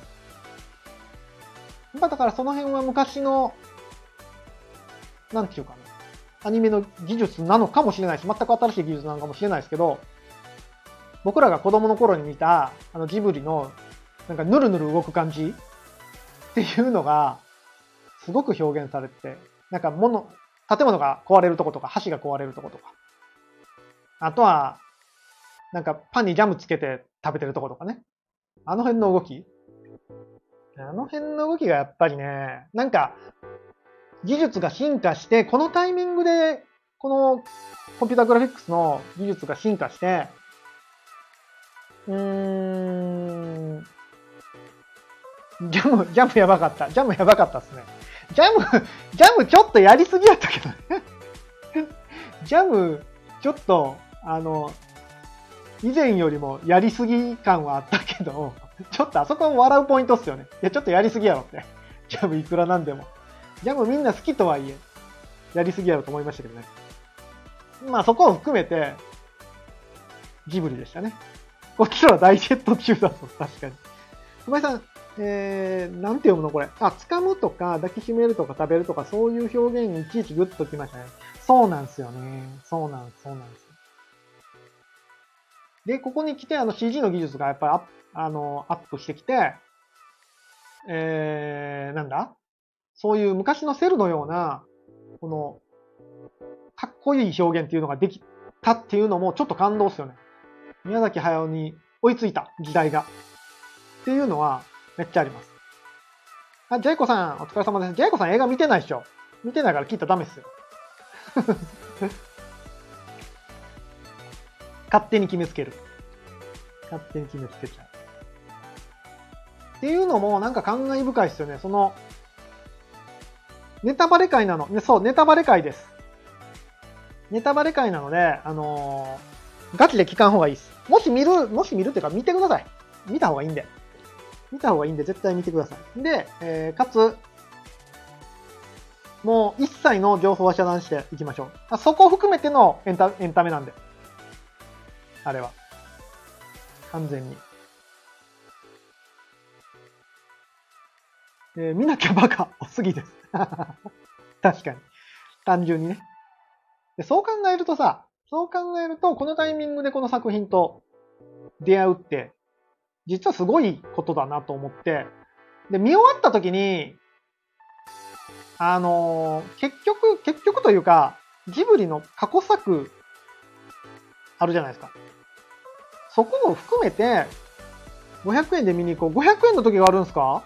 [1.98, 3.54] まあだからその辺は昔の、
[5.32, 9.98] なんていうかな、アニメの技術なのかもしれないし、全く新しい技術なのかもしれないですけど、
[11.24, 13.72] 僕らが子供の頃に見た、あのジブリの、
[14.28, 15.54] なんかぬるぬる動く感じ
[16.50, 17.40] っていうのが、
[18.24, 19.36] すごく表現されて、
[19.70, 20.30] なんか物、
[20.68, 22.92] 建物が壊れるとことか、橋が壊れるとことか。
[24.20, 24.78] あとは、
[25.72, 28.02] なんかパンにジャムつけて食べてるとことかね。
[28.64, 29.44] あの辺の動き
[30.84, 33.12] あの辺の動きがやっぱりね、なんか、
[34.24, 36.64] 技術が進化して、このタイミングで、
[36.98, 37.44] この
[37.98, 40.26] コンピュータグラフィックスの技術が進化して、
[42.06, 43.86] うーん、
[45.70, 46.90] ジャム、ジャムやばかった。
[46.90, 47.82] ジャムやばかったっすね。
[48.32, 50.76] ジャム、ジャムちょっとやりすぎやったけどね。
[52.44, 53.04] ジャム、
[53.42, 54.72] ちょっと、あの、
[55.82, 58.54] 以前よりもやりすぎ感はあったけど、
[58.90, 60.46] ちょっとあそこも笑うポイントっすよね。
[60.62, 61.64] いや、ちょっとやりすぎやろって。
[62.08, 63.06] ジャムいくらなんでも。
[63.62, 64.76] ジャムみんな好きとはいえ、
[65.54, 66.64] やりすぎやろと思いましたけどね。
[67.86, 68.94] まあそこを含めて、
[70.46, 71.14] ジブリでしたね。
[71.76, 73.72] こっちは大ジェット中だと、確かに。
[74.44, 74.82] 熊井さん、
[75.18, 76.68] えー、なんて読むのこれ？
[76.80, 81.06] あ、掴むとか抱きしめるとか食べるとかそういう表現にいちいちグッときましたね。
[81.40, 82.42] そうなんですよね。
[82.64, 83.68] そうなん、そうなんです。
[85.86, 89.54] で、ここに来てあの CG の技術がやっぱりアップ、あの、アップしてきて、
[90.88, 92.34] えー、なんだ？
[92.94, 94.64] そういう昔のセルのような、
[95.20, 95.60] この、
[96.74, 98.22] かっこいい表現っていうのができ
[98.62, 100.14] たっていうのもちょっと感動っすよね。
[100.84, 103.04] 宮崎駿に追いついた時代が。
[104.02, 104.62] っていうのは
[104.96, 105.50] めっちゃあります。
[106.70, 107.94] あ、ジェイコさん、お疲れ様です。
[107.94, 109.04] ジェイコさん映画見てないっしょ。
[109.44, 110.44] 見てないから聞いたらダメっすよ。
[114.90, 115.72] 勝手に決めつける。
[116.84, 117.87] 勝手に決めつけちゃう。
[119.78, 121.58] っていうのもなんか感慨深いっすよね。
[121.62, 121.94] その、
[123.82, 124.66] ネタバレ会なの。
[124.66, 125.88] ね、そう、ネタバレ会です。
[127.30, 130.72] ネタバレ会なので、あのー、ガチで聞かん方がいいです。
[130.88, 132.66] もし見る、もし見るっていうか見てください。
[133.06, 133.66] 見た方がいいんで。
[134.50, 136.02] 見た方がいいんで絶対見てください。
[136.02, 137.16] で、えー、かつ、
[139.22, 141.50] もう一切の情報は遮断していきましょう。
[141.70, 143.72] あそこを含めてのエンタエンタメなんで。
[145.24, 145.50] あれは。
[146.90, 147.36] 完全に。
[151.60, 153.12] えー、見なきゃバカ多すぎです。
[153.32, 154.76] 確かに。
[155.44, 155.98] 単純にね
[156.96, 157.02] で。
[157.02, 160.82] そう考えるとさ、そう考えると、このタイミングでこの作品と
[161.60, 162.32] 出会うって、
[163.06, 165.06] 実はすごいことだなと思って、
[165.70, 166.94] で、見終わった時に、
[168.58, 171.18] あのー、結局、結局というか、
[171.48, 172.90] ジブリの過去作、
[174.38, 174.92] あるじゃないですか。
[176.10, 177.26] そこを含めて、
[178.24, 179.24] 500円で見に行こう。
[179.24, 180.44] 500円の時があるんですか？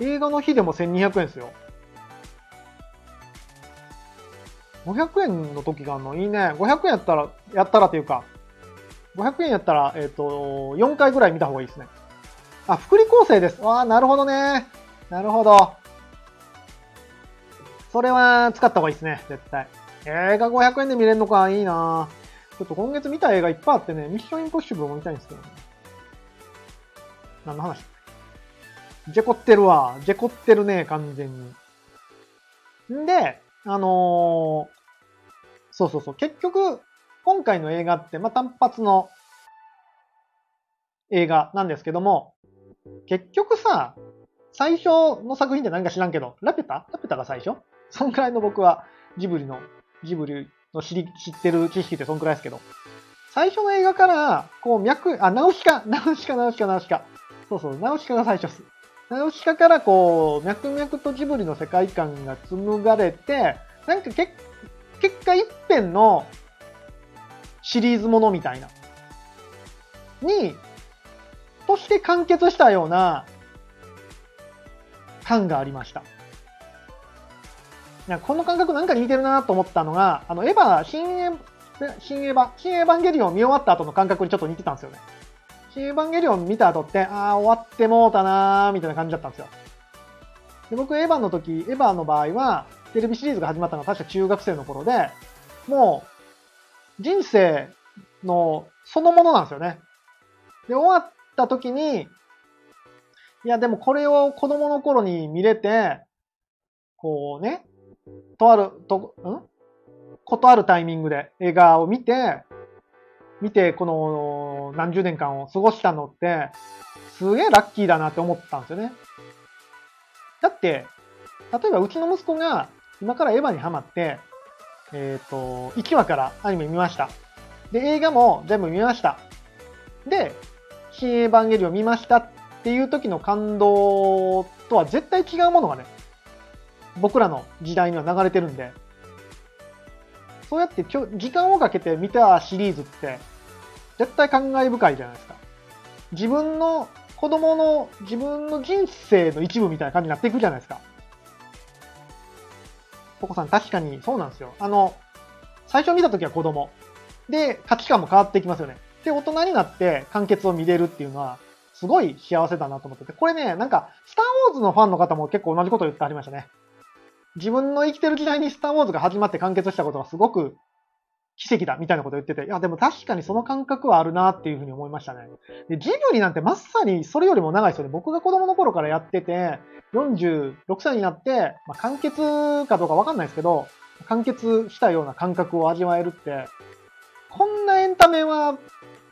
[0.00, 1.50] 映画の日でも1200円ですよ。
[4.86, 6.14] 500円の時があるの？
[6.14, 6.52] いいね。
[6.58, 8.22] 500円やったら、やったらっていうか、
[9.16, 11.86] 500円やったら、えっ、ー、と、4回ぐらい見た方がいいですね。
[12.66, 13.60] あ、福利厚生です。
[13.62, 14.66] わあ、なるほどね。
[15.10, 15.72] なるほど。
[17.92, 19.68] それは使った方がいいですね、絶対。
[20.06, 22.08] 映画500円で見れるのか、いいな
[22.58, 25.48] ちょっと今月見た映画いっぱいあってね、ミッションインポッシブルも見たいんですけどね。
[27.46, 27.93] 何の話？
[29.08, 29.96] ジェコってるわ。
[30.04, 31.54] ジェコってるね、完全に。
[33.02, 34.74] んで、あのー、
[35.70, 36.14] そうそうそう。
[36.14, 36.80] 結局、
[37.24, 39.08] 今回の映画って、まあ、単発の
[41.10, 42.34] 映画なんですけども、
[43.06, 43.94] 結局さ、
[44.52, 44.86] 最初
[45.22, 46.86] の作品って何か知らんけど、ラピュタ？
[46.92, 47.58] ラピュタが最初？
[47.90, 48.84] そんくらいの僕は
[49.18, 49.58] ジブリの、
[50.04, 52.60] ジブリの知り知ってる知識ってそんくらいですけど、
[53.32, 57.04] 最初の映画から、こう脈、あ、ナウシカ、ナウシカ、ナウシカ、ナウシカ。
[57.48, 58.62] そうそう、ナウシカが最初っす。
[59.10, 64.34] ナウシカからこう、脈々とジブリの世界観が紡がれて、なんかけ
[65.00, 66.26] 結果一辺の
[67.62, 68.68] シリーズものみたいな、
[70.22, 70.54] に、
[71.66, 73.26] として完結したような
[75.24, 76.02] 感がありました。
[78.08, 84.98] なこの感覚なんか似てるなと思ったのが、あの、エヴァ、新エヴァ、新エヴァ、新エヴァンゲリオン見終わった後の感覚にちょっと似てたんですよね。
[85.80, 89.46] エヴァンゲリオン見た後って、ああ、終わってもうたなーみたいな感じだったんですよ。
[90.70, 95.10] で僕、エヴァの時、エヴァの場合は、テレビシリーズが始まったのは確か中学生の頃で、
[95.66, 96.04] も
[96.98, 97.68] う、人生
[98.22, 99.78] のそのものなんですよね。
[100.68, 102.02] で、終わった時に、
[103.44, 106.00] いや、でもこれを子供の頃に見れて、
[106.96, 107.66] こうね、
[108.38, 109.42] とある、と、ん？
[110.24, 112.42] ことあるタイミングで映画を見て、
[113.40, 116.50] 見て、この何十年間を過ごしたのって、
[117.18, 118.92] すげえラッキーだなって思ったんですよね。
[120.40, 120.86] だって、
[121.52, 122.68] 例えばうちの息子が
[123.00, 124.18] 今からエヴァにハマって、
[124.92, 127.08] えっ、ー、と、1話からアニメ見ました。
[127.72, 129.18] で、映画も全部見ました。
[130.06, 130.32] で、
[130.92, 132.28] 新エヴァンゲリオン見ましたっ
[132.62, 135.84] ていう時の感動とは絶対違うものがね、
[137.00, 138.72] 僕らの時代には流れてるんで、
[140.48, 143.18] そうやってちょ時間をかけて見たシリーズって、
[143.98, 145.34] 絶対感慨深いじゃないですか。
[146.12, 150.80] 自分の子供の自分の人生の一部みたいな感じになっていくじゃないですか。
[153.20, 154.54] ポコさん確かにそうなんですよ。
[154.58, 154.94] あの、
[155.66, 156.70] 最初見た時は子供。
[157.28, 158.76] で、価値観も変わっていきますよね。
[159.04, 161.38] で、大人になって完結を見れるっていうのは、
[161.72, 163.12] すごい幸せだなと思ってて。
[163.12, 166.48] これね、なんか、スターウォーズのファンの方も結構同じこと言ってありましたね。
[167.36, 170.56] 自分の生きてる時代にスターウォーズが始まって完結したことはすごく
[171.36, 175.28] 奇跡だみたいなこと言ってて、いや、でも確かにその感覚はあるなっていうふうに思いましたね。
[175.68, 177.90] で、ジブリなんてまさにそれよりも長いですよね。
[177.90, 179.58] 僕が子供の頃からやってて、
[179.94, 182.16] 46歳になって、まあ、完結
[182.66, 183.66] かどうかわかんないですけど、
[184.06, 186.46] 完結したような感覚を味わえるって、
[187.30, 188.58] こんなエンタメは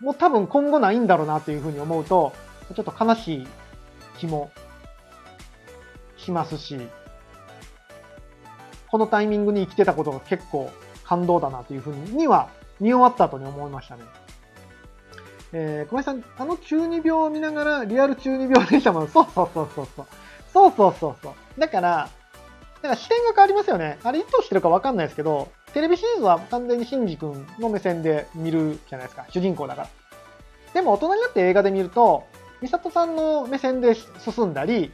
[0.01, 2.33] もう多分今後ないんだろうなっていうふうに思うと、
[2.75, 3.49] ちょっと悲しい
[4.19, 4.53] 気も
[6.17, 6.79] しますし、
[8.93, 10.71] このタイミングに生きてたことが結構
[11.03, 14.03] 感動だなというふうには見終わった後に思いましたね。
[15.55, 19.09] えー、小林さん、あの中二病を見ながらリアル中二病でしたもん。
[19.09, 20.07] そうそうそうそうそう。
[20.53, 21.61] そうそうそうそう。
[21.61, 22.11] だから、
[22.83, 23.99] だから視点が変わりますよね。
[24.03, 29.25] あれ意図してるかわかんないですけど、テレビシリーズは完全にシンジ君の目線で見るじゃないですか。
[29.31, 29.89] 主人公だから。
[30.75, 32.25] でも大人になって映画で見ると、
[32.61, 34.93] ミサトさんの目線で進んだり、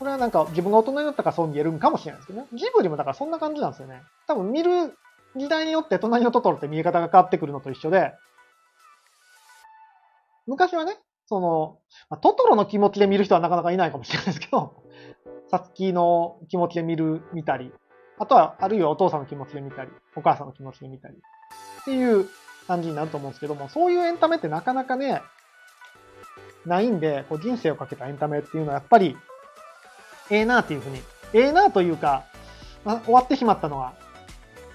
[0.00, 2.48] これはなんか自分が大人になったからそう見えるんかもしれないですけどね。
[2.54, 4.00] ジブリもだからそんな感じなんですよね。
[4.26, 4.96] 多分見る
[5.36, 8.14] 時代によって隣のトトロって見え方が変わってくるのと一緒で、
[10.46, 14.82] 昔はね、その、ま、トトロの気持ちで見る人はなかなかいないかもしれないですけど、
[15.50, 17.70] さつきの気持ちで見る、見たり、
[18.18, 22.26] あとは、あるいはお父さんの気持ちで見たり、お母さんの気持ちで見たり、っていう
[22.66, 25.20] 感じになると思うんですけども、そういうエンタメってなかなかね、
[26.64, 29.16] ないんで、こう人生をかけたエンタメっていうのはやっぱり
[30.30, 31.00] ええなっていうふうに、
[31.32, 32.24] ええなというか、
[32.84, 33.94] まあ、終わってしまったのは、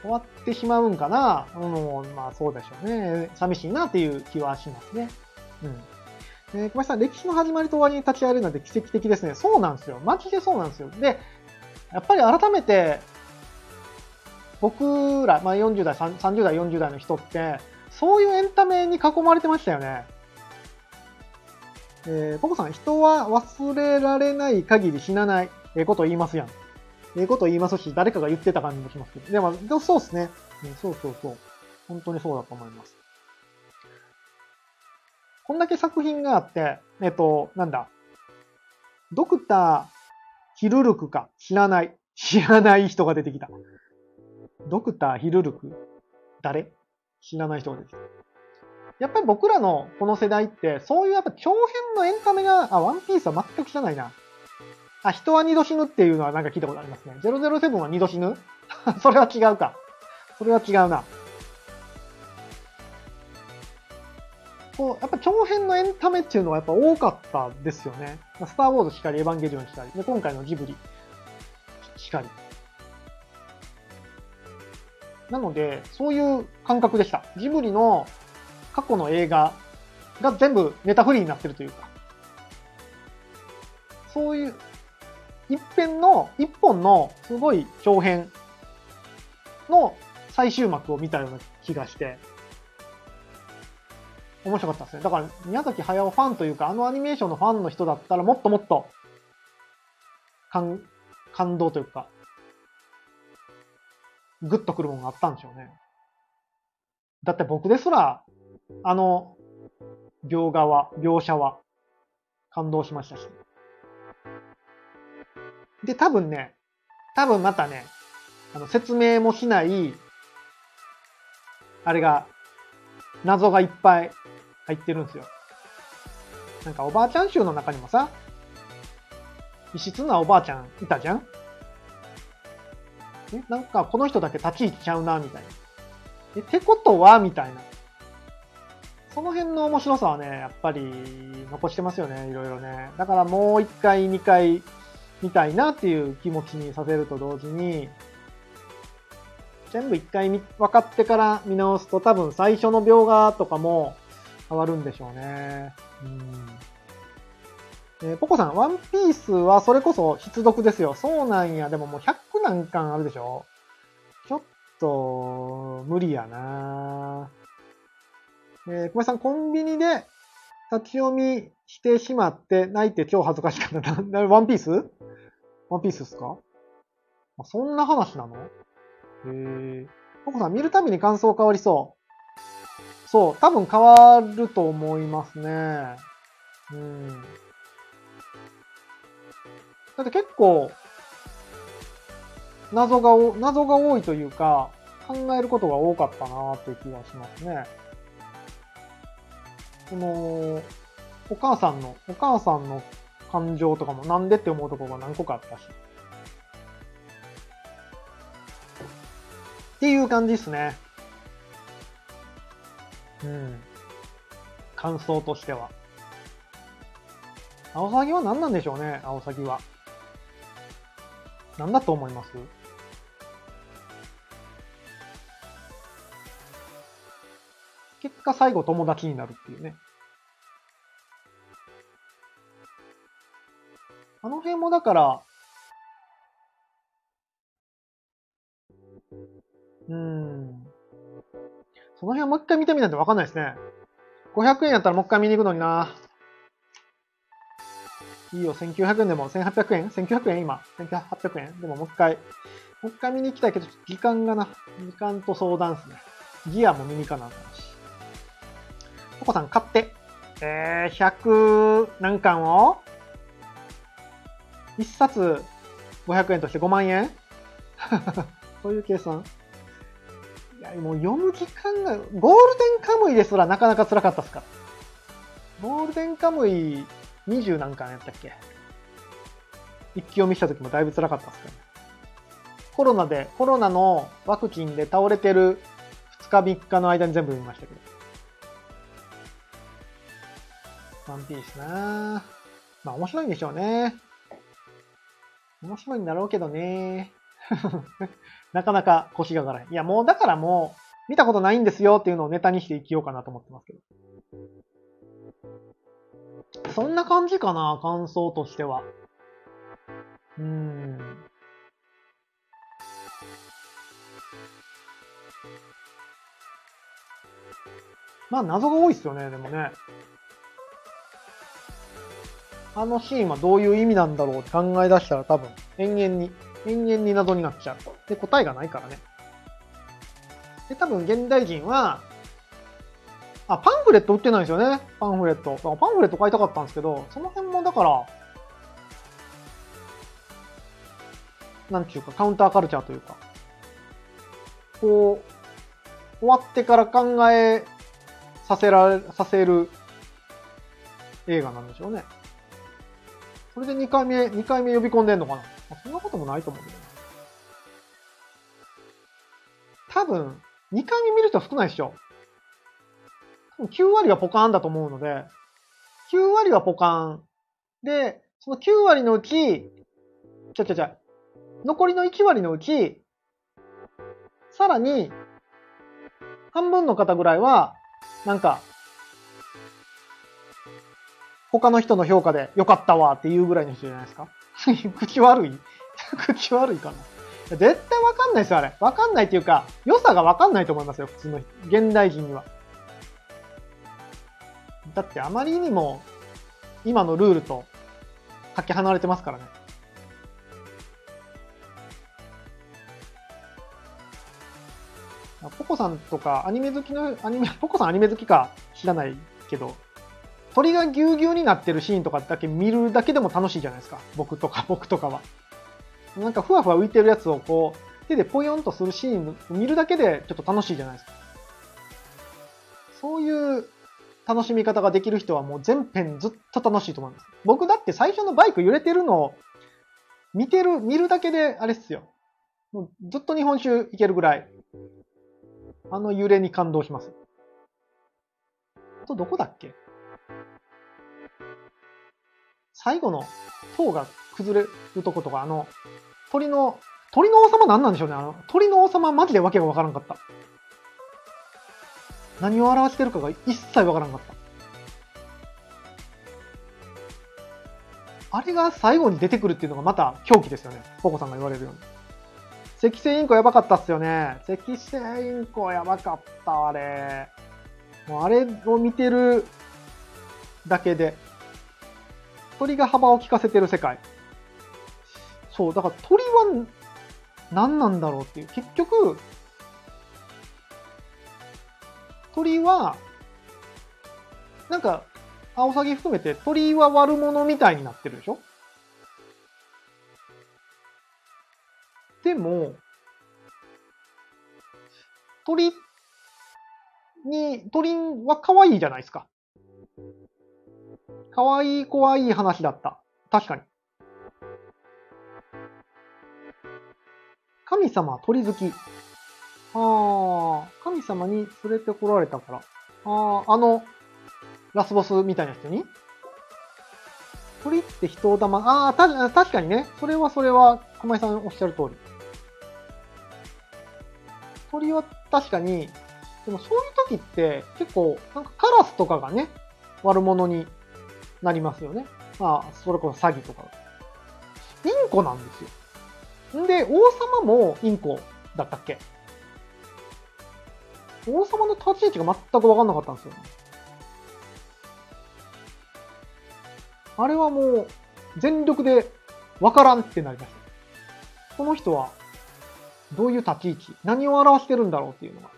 [0.01, 3.29] 終わってしまうんかな、うん、まあそうでしょうね。
[3.35, 5.09] 寂しいなっていう気はしますね。
[5.63, 5.83] うん。
[6.53, 9.33] えー、小林さん、歴史の始まりと終わりに立ち会えるなんて奇跡的ですね。
[9.33, 9.99] そうなんですよ。
[10.05, 10.89] マジでそうなんですよ。
[10.89, 11.19] で、
[11.91, 12.99] やっぱり改めて、
[14.61, 20.05] 僕ら、まあ、40代、30代、40代の人って、そういうエンタメに囲まれてましたよね。
[22.07, 25.49] えー、ポコさん、人は忘れられない限り死なない。
[25.75, 26.47] ええー、こと言いますやん。
[26.47, 26.51] え
[27.17, 29.31] えー、こと言いますし、誰かが言ってた感じもしますけど。
[29.31, 30.29] でも、でもそうですね、
[30.63, 30.75] うん。
[30.75, 31.37] そうそうそう。
[31.87, 32.95] 本当にそうだと思います。
[35.45, 37.87] こんだけ作品があって、えっ、と、なんだ。
[39.11, 39.85] ドクター、
[40.57, 41.95] ヒルルクか、知らない。
[42.15, 43.49] 知らない人が出てきた。
[44.67, 45.71] ドクター、ヒルルク？
[46.41, 46.71] 誰？
[47.21, 47.97] 知らない人が出てきた。
[48.99, 51.59] やっぱり僕らのこの世代って、そういうやっぱ長編
[51.95, 54.11] のエンタメが、あ、ワンピースは全く知らないな。
[55.03, 57.15] あ、人は二度死ぬっていうのはなんか聞いたことありますね。
[57.21, 58.37] 007は二度死ぬ？
[59.01, 59.75] それは違うか。
[60.37, 61.03] それは違うな。
[64.77, 68.17] こう、やっぱ長編のエンタメっていうのはやっぱ多かったですよね。
[68.45, 70.75] スターウォーズしかり、エヴァンゲリオンしかり、で、今回のジブリ
[71.97, 72.27] しかり。
[75.29, 77.23] なので、そういう感覚でした。
[77.37, 78.05] ジブリの
[78.75, 79.53] 過去の映画
[80.21, 81.87] が全部ネタフリーになってるというか、
[84.13, 84.55] そういう
[85.47, 88.29] 一編の、一本のすごい長編
[89.69, 89.95] の
[90.29, 92.17] 最終幕を見たような気がして、
[94.43, 95.03] 面白かったですね。
[95.03, 98.87] だから、宮崎駿ファンというか、あのアニメーションのファンの人だったら、もっともっと、
[100.51, 100.81] 感、
[101.33, 102.09] 感動というか、
[104.41, 105.69] グッとくるものがあったんでしょうね。
[107.23, 108.21] だって僕ですら、
[108.83, 109.35] あの、
[110.25, 111.59] 描画は、描写は、
[112.49, 113.27] 感動しましたし。
[115.83, 116.55] で、多分ね、
[117.15, 117.85] 多分またね、
[118.53, 119.93] あの、説明もしない、
[121.83, 122.25] あれが、
[123.23, 124.11] 謎がいっぱい
[124.65, 125.25] 入ってるんですよ。
[126.63, 128.09] なんかおばあちゃん集の中にもさ、
[129.75, 131.27] 異質なおばあちゃんいたじゃん？
[133.33, 135.49] え、なんかこの人だけ立ち位置ちゃうな、みたいな。
[136.37, 137.61] え、ってことはみたいな。
[139.15, 140.81] その辺の面白さはね、やっぱり
[141.49, 142.91] 残してますよね、いろいろね。
[142.97, 144.61] だからもう一回、二回
[145.21, 147.87] 見たいなっていう気持ちにさせると同時に、
[149.71, 153.95] 全部一回分かってから見直すと多分最初の描画とかも
[154.49, 155.73] 変わるんでしょうね。
[156.03, 156.49] うん。
[158.03, 160.93] えー、ポコさん、ワンピースはそれこそ必読ですよ。
[160.93, 161.69] そうなんや。
[161.69, 163.45] でももう100何巻あるでしょ
[164.27, 164.41] ちょっ
[164.81, 167.29] と、無理やな
[168.67, 170.05] えー、小林さん、コンビニで
[170.71, 174.01] 立ち読みしてしまって泣いて超恥ずかしかった。
[174.03, 174.71] な、ワンピース？
[175.69, 176.37] ワンピースっすか？
[177.37, 178.35] あそんな話なの？
[178.37, 178.47] へ
[179.25, 179.87] え。
[180.25, 181.95] ココさん、見るたびに感想変わりそ
[183.07, 183.09] う。
[183.09, 185.95] そう、多分変わると思いますね。
[186.71, 187.07] うん。
[189.95, 190.71] だって結構、
[192.73, 194.71] 謎が、謎が多いというか、
[195.07, 197.65] 考えることが多かったなっていう気がしますね。
[199.89, 200.63] この、
[201.29, 202.83] お母さんの、お母さんの
[203.31, 205.61] 感情とかもなんでって思うところが何個かあったし。
[209.75, 210.75] っていう感じですね。
[213.23, 213.61] うん。
[214.75, 215.69] 感想としては。
[217.73, 219.59] アオサギは何なんでしょうね、アオサギは。
[221.57, 222.29] 何だと思います？
[228.25, 229.75] 果最後友達になるっていうね。
[234.21, 235.21] あの辺もだから、
[239.87, 240.65] うん。
[241.99, 243.55] その辺もう一回見てみないとわかんないですね。
[244.35, 245.89] 500円やったらもう一回見に行くのにな。
[248.33, 250.41] いいよ、1900円でも、1800円 ?1900 円？
[250.41, 250.61] 今。
[250.79, 251.61] 1800円？
[251.61, 252.15] でももう一回。
[252.81, 254.47] もう一回見に行きたいけど、時間がな。
[254.79, 255.95] 時間と相談っすね。
[256.47, 257.64] ギアも見に行かなあかんし。
[259.19, 259.93] ココさん買って、
[260.41, 262.81] えー、100何巻を
[264.77, 265.43] ？1冊
[266.07, 267.09] 500円として5万円？
[268.61, 269.23] そういう計算
[270.59, 274.39] いや、もう読む時間が、ゴールデンカムイですらなかなか辛かったっすか？
[274.39, 274.45] ら。
[275.69, 276.85] ゴールデンカムイ
[277.27, 278.33] 20何巻やったっけ？
[279.95, 281.57] 一気読みした時もだいぶ辛かったっすから、ね。
[282.75, 285.61] コロナで、コロナのワクチンで倒れてる
[286.23, 287.94] 2日3日の間に全部読みましたけど。
[291.07, 292.23] ワンピースな
[292.83, 293.95] まあ面白いんでしょうね。
[295.61, 297.11] 面白いんだろうけどね。
[298.53, 299.67] なかなか腰が上がらない。
[299.71, 300.75] いやもうだからも
[301.07, 303.79] う見たことないんですよっていうのをネタにして生きようかなと思ってますけど。
[306.71, 308.81] そんな感じかな、感想としては。
[310.37, 310.97] うーん。
[318.29, 319.71] まあ謎が多いっすよね、でもね。
[322.75, 326.31] あのシーンはどういう意味なんだろうって考え出したら多分延々に、
[326.65, 328.09] 延々に謎になっちゃう。
[328.09, 328.99] で、答えがないからね。
[330.67, 332.01] で、多分現代人は、
[333.47, 334.81] あ、パンフレット売ってないですよね。
[334.99, 335.55] パンフレット。
[335.77, 338.05] パンフレット買いたかったんですけど、その辺もだから、
[341.69, 343.15] なんちゅうか、カウンターカルチャーというか、
[344.81, 347.63] こう、終わってから考え
[348.47, 349.69] させられ、させる
[351.27, 352.03] 映画なんでしょうね。
[353.55, 356.85] それで2回目、2回目呼び込んでんのかな、まあ、そんなこともないと思うんだよな。
[359.93, 360.41] 多分、
[360.73, 361.93] 2回目見る人少ないでしょ。
[363.57, 365.23] 多分9割はポカーンだと思うので、
[366.11, 367.23] 9割はポカーン。
[367.81, 369.71] で、その9割のうち、
[370.53, 370.97] ちゃちゃちゃ、
[371.63, 373.01] 残りの1割のうち、
[374.51, 375.13] さらに、
[376.51, 377.75] 半分の方ぐらいは、
[378.25, 378.59] なんか、
[381.59, 384.27] 他の人の評価で良かったわっていうぐらいの人じゃないですか？
[384.99, 385.59] 口悪い？
[386.17, 387.57] 口悪いかな？
[387.57, 388.73] 絶対わかんないですよ、あれ。
[388.79, 392.43] わかんないっていうか、良さがわかんないと思いますよ、普通の現代人には。
[394.93, 396.01] だってあまりにも
[396.85, 397.65] 今のルールと
[398.55, 399.43] かけ離れてますからね。
[405.59, 409.15] ポコさんとかアニメ好きの、アニメ、ポコさんアニメ好きか知らない
[409.49, 409.75] けど、
[410.55, 413.99] 鳥がぎゅうぎゅうになってるシーンとかだけ見るだけでも楽しいじゃないですか。
[414.15, 415.21] 僕とか、 僕とかは。
[416.17, 421.11] なんかふわふわ浮いてるやつをこう、手でポヨンとするシーン見るだけでちょっと楽しいじゃないですか。
[423.01, 423.67] そういう
[424.25, 427.25] 楽しみ方ができる人はもう全編ずっと楽しいと思います。
[427.43, 429.33] 僕だって最初のバイク揺れてるのを
[430.33, 432.03] 見てる、見るだけであれっすよ。
[432.71, 434.47] もうずっと日本酒いけるぐらい、
[435.91, 437.11] あの揺れに感動します。
[439.03, 439.73] あとどこだっけ？
[442.85, 443.25] 最後の
[443.75, 444.05] 塔が
[444.35, 445.67] 崩れるとことか、あの、
[446.31, 446.79] 鳥の、
[447.11, 448.13] 鳥の王様何なんでしょうね。
[448.13, 450.17] あの、鳥の王様マジでわけがわからんかった。
[452.39, 454.19] 何を表してるかが一切わからんかっ
[458.29, 458.37] た。
[458.37, 460.83] あれが最後に出てくるっていうのがまた狂気ですよね。
[461.01, 461.79] ポコさんが言われるように。
[462.87, 464.37] 赤星インコやばかったっすよね。
[464.47, 464.99] 赤星イ
[465.41, 467.29] ンコやばかった、あれ。
[468.07, 469.43] もうあれを見てる
[470.67, 471.24] だけで、
[472.59, 473.99] 鳥が幅を利かせてる世界。
[475.51, 476.65] そう、だから鳥は
[477.51, 478.47] 何なんだろうっていう。
[478.47, 479.17] 結局、
[482.33, 482.97] 鳥は、
[484.69, 485.03] なんか、
[485.55, 488.39] アオサギ含めて鳥は悪者みたいになってるでしょ？
[492.23, 492.75] でも、
[495.45, 495.71] 鳥
[497.25, 497.95] に、鳥
[498.25, 499.27] は可愛いじゃないですか。
[501.35, 502.97] 可愛い怖い話だった。
[503.29, 503.61] 確かに。
[507.65, 508.67] 神様鳥好き。
[508.67, 508.71] あ
[509.73, 512.61] あ、神様に連れてこられたから。
[513.03, 513.83] ああ、あの、
[514.73, 515.83] ラスボスみたいな人に？
[517.63, 519.87] 鳥って人を騙、ああ、た、確かにね。
[519.99, 521.97] それはそれは、小井さんおっしゃる通り。
[524.71, 525.89] 鳥は確かに、
[526.45, 529.49] でもそういう時って結構、なんかカラスとかがね、
[530.03, 530.65] 悪者に
[531.45, 532.05] なりますよね。
[532.39, 533.63] まあ、それこそ詐欺とか。
[534.83, 535.63] インコなんです
[536.55, 536.61] よ。
[536.63, 538.19] んで、王様もインコ
[538.55, 538.97] だったっけ？
[541.27, 543.33] 王様の立ち位置が全く分かんなかったんですよ、
[547.17, 547.87] あれはもう、
[548.37, 549.11] 全力で
[549.59, 550.51] 分からんってなりまし
[551.49, 551.55] た。
[551.57, 552.09] この人は、
[553.13, 553.95] どういう立ち位置？
[554.03, 555.49] 何を表してるんだろうっていうのが。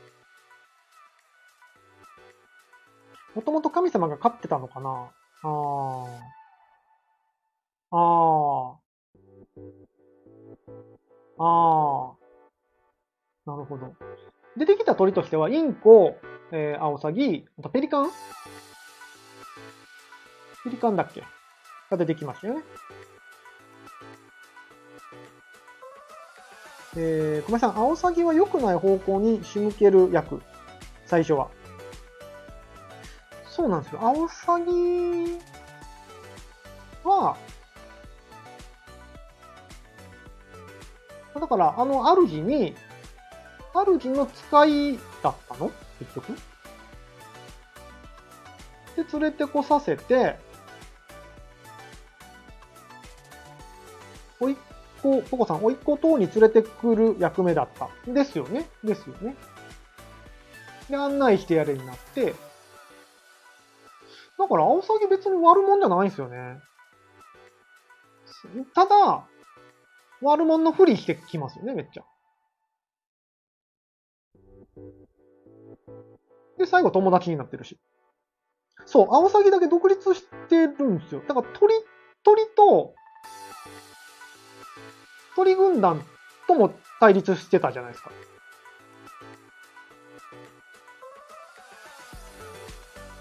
[3.35, 5.09] もともと神様が飼ってたのかな？
[5.47, 6.05] あ
[7.91, 7.97] あ。
[7.97, 8.77] ああ。
[11.39, 12.15] ああ。
[13.45, 13.93] なるほど。
[14.57, 16.17] 出てきた鳥としては、インコ、
[16.51, 18.09] えー、アオサギ、あとペリカン
[20.63, 21.23] ペリカンだっけ
[21.89, 22.63] が出てきましたよね。
[26.97, 30.41] えー、小林さん、アオサギは良くない方向に仕向ける役。
[31.05, 31.49] 最初は。
[33.57, 34.01] そうなんですよ。
[34.03, 35.39] アオサギ
[37.03, 37.35] は、
[41.33, 42.75] だから、あの主に、
[43.73, 45.71] 主の使いだったの？
[45.97, 46.33] 結局？
[48.95, 50.37] で、連れてこさせて、
[54.39, 54.55] おいっ
[55.01, 57.89] 子、ポコさん、おいっ子等に連れてくる役目だった。
[58.05, 58.69] ですよね？
[58.83, 59.35] ですよね？
[60.91, 62.35] で、案内してやれになって、
[64.37, 66.61] だから、アオサギ別に悪者じゃないんですよね。
[68.75, 69.27] ただ、
[70.21, 72.03] 悪者のふりしてきますよね、めっちゃ。
[76.57, 77.79] で、最後友達になってるし。
[78.85, 81.21] そう、アオサギだけ独立してるんですよ。
[81.27, 81.73] だから鳥、
[82.23, 82.93] 鳥と、
[85.35, 86.03] 鳥軍団
[86.47, 88.11] とも対立してたじゃないですか。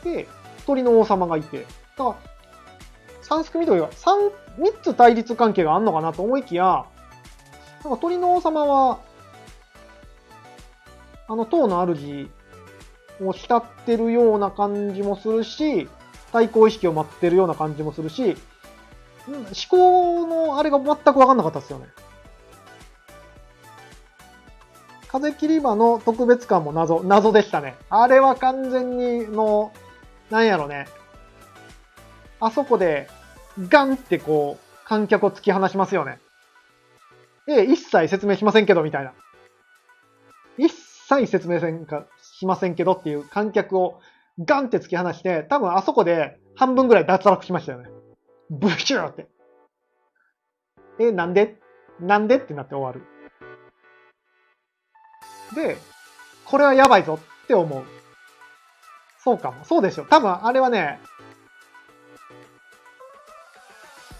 [0.04, 0.28] で、
[0.66, 2.16] 鳥の王様がいて、だから、
[3.22, 6.84] 三すくみという、三、三つ対立関係があんのかなと思いきや、
[7.84, 8.98] なんか鳥の王様は、
[11.28, 12.28] あの塔の主
[13.20, 15.88] を慕ってるような感じもするし、
[16.32, 18.36] 対抗意識を待ってるような感じもするし、
[19.26, 19.36] 思
[19.68, 21.86] 考のあれが全くわかんなかったですよね。
[25.08, 27.76] 風切り場の特別感も謎、謎でしたね。
[27.88, 29.72] あれは完全にの、
[30.30, 30.86] なんやろね。
[32.40, 33.08] あそこで、
[33.68, 36.18] ガンってこう、観客を突き放しますよね。
[37.48, 39.12] え、一切説明しませんけど、みたいな。
[40.58, 44.00] 一切説明せんか、しませんけどっていう観客を
[44.38, 47.88] ガンって突き放して、多分あそこで半分ぐらい脱落しましたよね。
[48.50, 49.28] ブシューって。
[50.98, 51.56] え、なんで？
[52.00, 52.36] なんで？
[52.36, 53.06] ってなって終わる。
[55.54, 55.76] で、
[56.44, 57.84] これはやばいぞって思う。
[59.26, 59.64] そうかも。
[59.64, 60.04] そうでしょ。
[60.04, 61.00] 多分あれはね、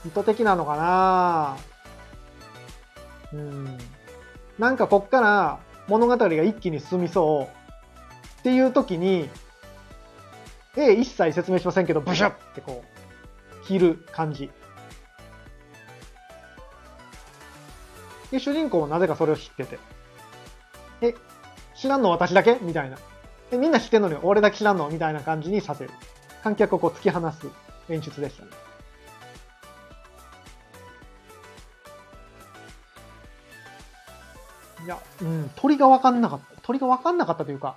[0.05, 1.57] 意図的なのかな
[3.33, 3.79] うん。
[4.59, 9.31] なんかこっから物語が一気に進みそうっていう時に、
[10.77, 12.83] 絵一切説明しませんけど、ブシュッってこ
[13.63, 14.51] う、切る感じ。
[18.33, 19.79] で、主人公もなぜかそれを知ってて。
[21.01, 21.15] え、
[21.77, 22.59] 知らんの私だけ？
[22.61, 22.99] みたいな。
[23.53, 25.91] え、みんな知ってんのに俺だけ知らんのみたいな感じにさせる。
[26.43, 27.49] 観客をこう突き放す
[27.89, 28.51] 演出でしたね。
[34.85, 36.61] いや、うん、鳥が分かんなかった。
[36.63, 37.77] 鳥が分かんなかったというか、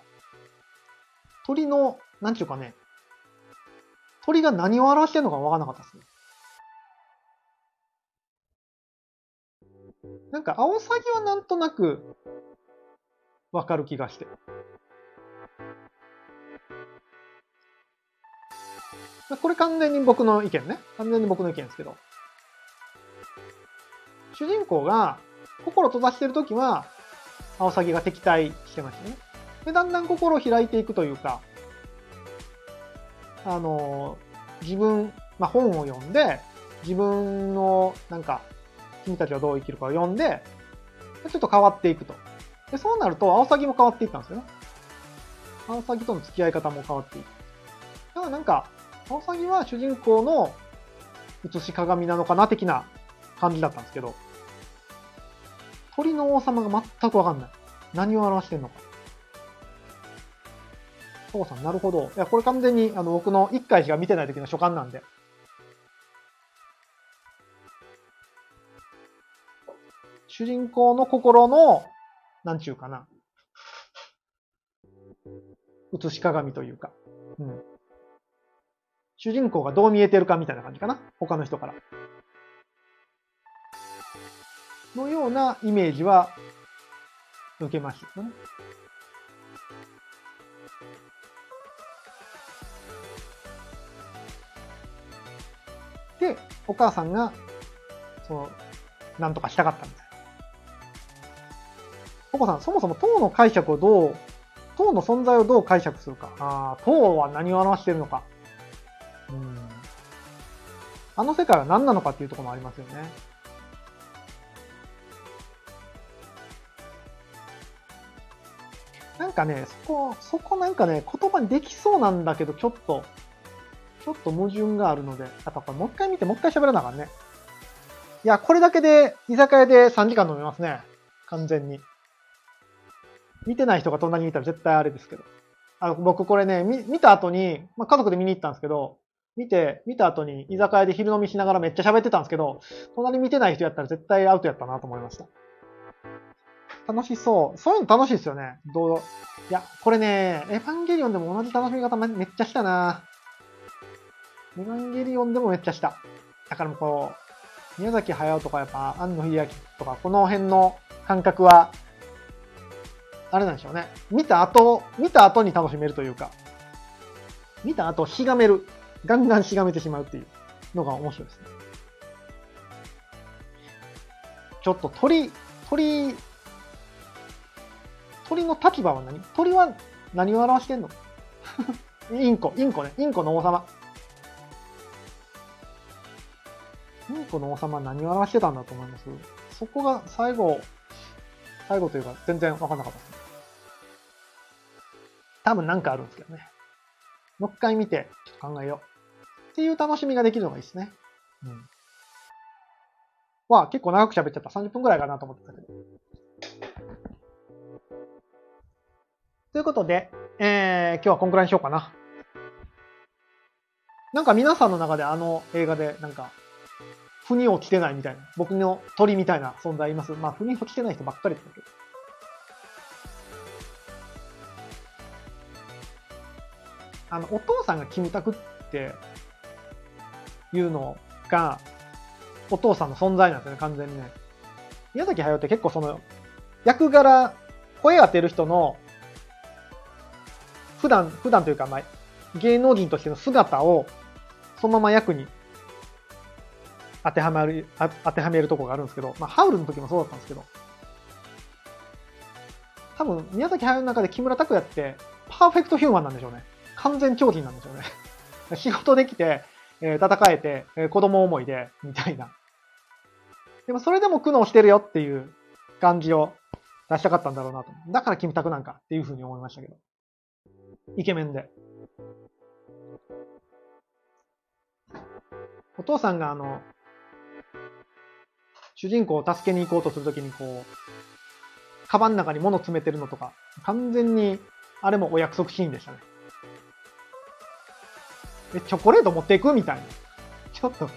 [1.45, 2.75] 鳥の、なんちゅうかね、
[4.23, 6.03] 鳥が何を表してるのか分かんなかったですね。
[10.31, 12.15] なんか、アオサギはなんとなく
[13.51, 14.27] 分かる気がして。
[19.37, 20.79] これ完全に僕の意見ね。
[20.97, 21.95] 完全に僕の意見ですけど。
[24.33, 25.17] 主人公が
[25.65, 26.85] 心閉ざしてるときは、
[27.59, 29.17] アオサギが敵対してましたね。
[29.65, 31.41] で、だんだん心を開いていくというか、
[33.45, 34.17] あの、
[34.61, 36.39] 自分、まあ、本を読んで、
[36.83, 38.41] 自分の、なんか、
[39.05, 40.41] 君たちはどう生きるかを読んで、
[41.29, 42.15] ちょっと変わっていくと。
[42.71, 44.43] で、そうなると、アオサギも変わっていったんですよね。
[45.67, 47.25] アオサギとの付き合い方も変わっていく。
[48.15, 48.65] だからなんか、
[49.09, 50.53] アオサギは主人公の
[51.43, 52.85] 写し鏡なのかな的な
[53.39, 54.13] 感じだったんですけど、
[55.95, 57.49] 鳥の王様が全くわかんない。
[57.93, 58.79] 何を表してんのか。
[61.31, 62.11] そうさん、なるほど。
[62.15, 65.01] いや、これ完全にあの僕の1回しか見てない時の所感なんで。
[70.27, 71.83] 主人公の心の、
[72.43, 73.07] なんちゅうかな。
[75.93, 76.91] 映し鏡というか。
[77.39, 77.78] うん。
[79.21, 80.97] 主人公がどう見えてるかみたいな感じかな？
[81.19, 81.73] 他の人から。
[84.95, 86.29] のようなイメージは
[87.59, 88.31] 受けましたね。
[96.21, 97.33] で、お母さんが、
[98.25, 98.49] その、
[99.19, 100.09] なんとかしたかったみたいな。
[102.31, 104.15] ポコさん、そもそも塔の解釈をどう、
[104.77, 106.29] 塔の存在をどう解釈するか。
[106.39, 108.23] ああ、塔は何を表しているのか。
[111.19, 112.93] あの世界は何なのかっていうところもありますよね。
[119.17, 123.03] なんかね、そこ、そこなんかね、言葉にできそうなんだけど、ちょっと、
[124.05, 127.09] ちょっと矛盾があるので、やっぱこれもう一回見て、もう一回喋らなあかんね。
[128.23, 130.79] いや、これだけで、居酒屋で3時間飲めますね。
[131.25, 131.81] 完全に。
[133.45, 135.23] 見てない人が隣にいたら絶対あれですけど。
[135.81, 138.98] あ僕これね、見見た後に、まあ、家族で見に行ったんですけど、
[139.39, 142.59] 見て、見た後に居酒屋で昼飲みしながらめっちゃ喋ってたんですけど、
[142.95, 145.27] 隣見てない人やったら絶対アウトやったなと思いました。
[146.85, 147.57] 楽しそう。
[147.57, 148.59] そういうの楽しいですよね。
[148.73, 149.01] どう、い
[149.49, 153.03] や、これね、エヴァンゲリオンでも同じ楽しみ方めっちゃしたな
[154.57, 155.95] エヴァンゲリオンでもめっちゃした。
[156.49, 157.11] だからもうこ
[157.77, 159.45] う、宮崎駿とかやっぱ、庵野秀明
[159.77, 160.77] とか、この辺の
[161.07, 161.71] 感覚は、
[163.31, 163.87] あれなんでしょうね。
[164.11, 166.29] 見た後、見た後に楽しめるというか、
[167.63, 168.65] 見た後、しがめる。
[169.05, 170.25] ガンガンしがめてしまうっていう
[170.75, 171.45] のが面白いですね。
[174.63, 175.31] ちょっと鳥、
[175.69, 176.15] 鳥、
[178.27, 179.19] 鳥の立場は何？
[179.35, 179.73] 鳥は
[180.13, 180.89] 何を表してんの？
[182.11, 182.91] インコ、インコね。
[182.97, 183.65] インコの王様。
[187.09, 189.05] インコの王様は何を表してたんだと思います？
[189.57, 190.59] そこが最後、
[191.67, 193.11] 最後というか全然わかんなかったです。
[195.43, 196.47] 多分なんかあるんですけどね。
[197.39, 198.88] もう一回見て、ちょっと考えよう。
[199.59, 200.89] っていう楽しみができるのがいいですね。
[201.43, 201.65] うん。
[203.49, 204.49] まあ結構長く喋っちゃった。
[204.49, 205.67] 30分くらいかなと思ってたけど。
[209.51, 211.91] ということで、えー、今日はこんくらいにしようかな。
[214.13, 216.31] なんか皆さんの中であの映画で、なんか、
[217.25, 220.13] 腑に落ちてないみたいな、僕の鳥みたいな存在います？
[220.13, 221.65] まあ、腑に落ちてない人ばっかりだけど。
[227.09, 228.33] あの、お父さんがキムタクっ
[228.71, 228.93] て
[230.53, 230.97] いうの
[231.29, 231.59] が、
[232.49, 234.11] お父さんの存在なんですよね、完全にね。
[234.93, 235.99] 宮崎駿って結構その、
[236.63, 237.33] 役柄、
[237.81, 238.75] 声当てる人の、
[240.81, 241.83] 普段、普段というか、まあ、
[242.37, 243.85] 芸能人としての姿を、
[244.59, 245.27] そのまま役に
[247.03, 247.67] 当てはまる、
[248.03, 250.43] 当てはめるとこがあるんですけど、まあ、ハウルの時もそうだったんですけど、
[252.97, 254.95] 多分、宮崎駿の中で木村拓哉って、
[255.29, 256.43] パーフェクトヒューマンなんでしょうね。
[256.75, 257.83] 完全超人なんでしょうね。
[258.57, 259.43] 仕事できて、
[259.81, 262.33] え、戦えて、え、子供思いで、みたいな。
[263.67, 265.31] でもそれでも苦悩してるよっていう
[265.79, 266.33] 感じを
[266.89, 267.71] 出したかったんだろうなと。
[267.89, 269.75] だからキムタクなんかっていうふうに思いましたけど。
[270.97, 271.49] イケメンで。
[275.77, 276.61] お父さんがあの、
[278.75, 284.39] 主人公を助けに行こうとするときにこう、カバンの中に物詰めてるのとか、完全に、
[284.81, 285.99] あれもお約束シーンでしたね。
[288.55, 289.81] え、チョコレート持っていくみたいな。
[290.53, 290.89] ちょっと、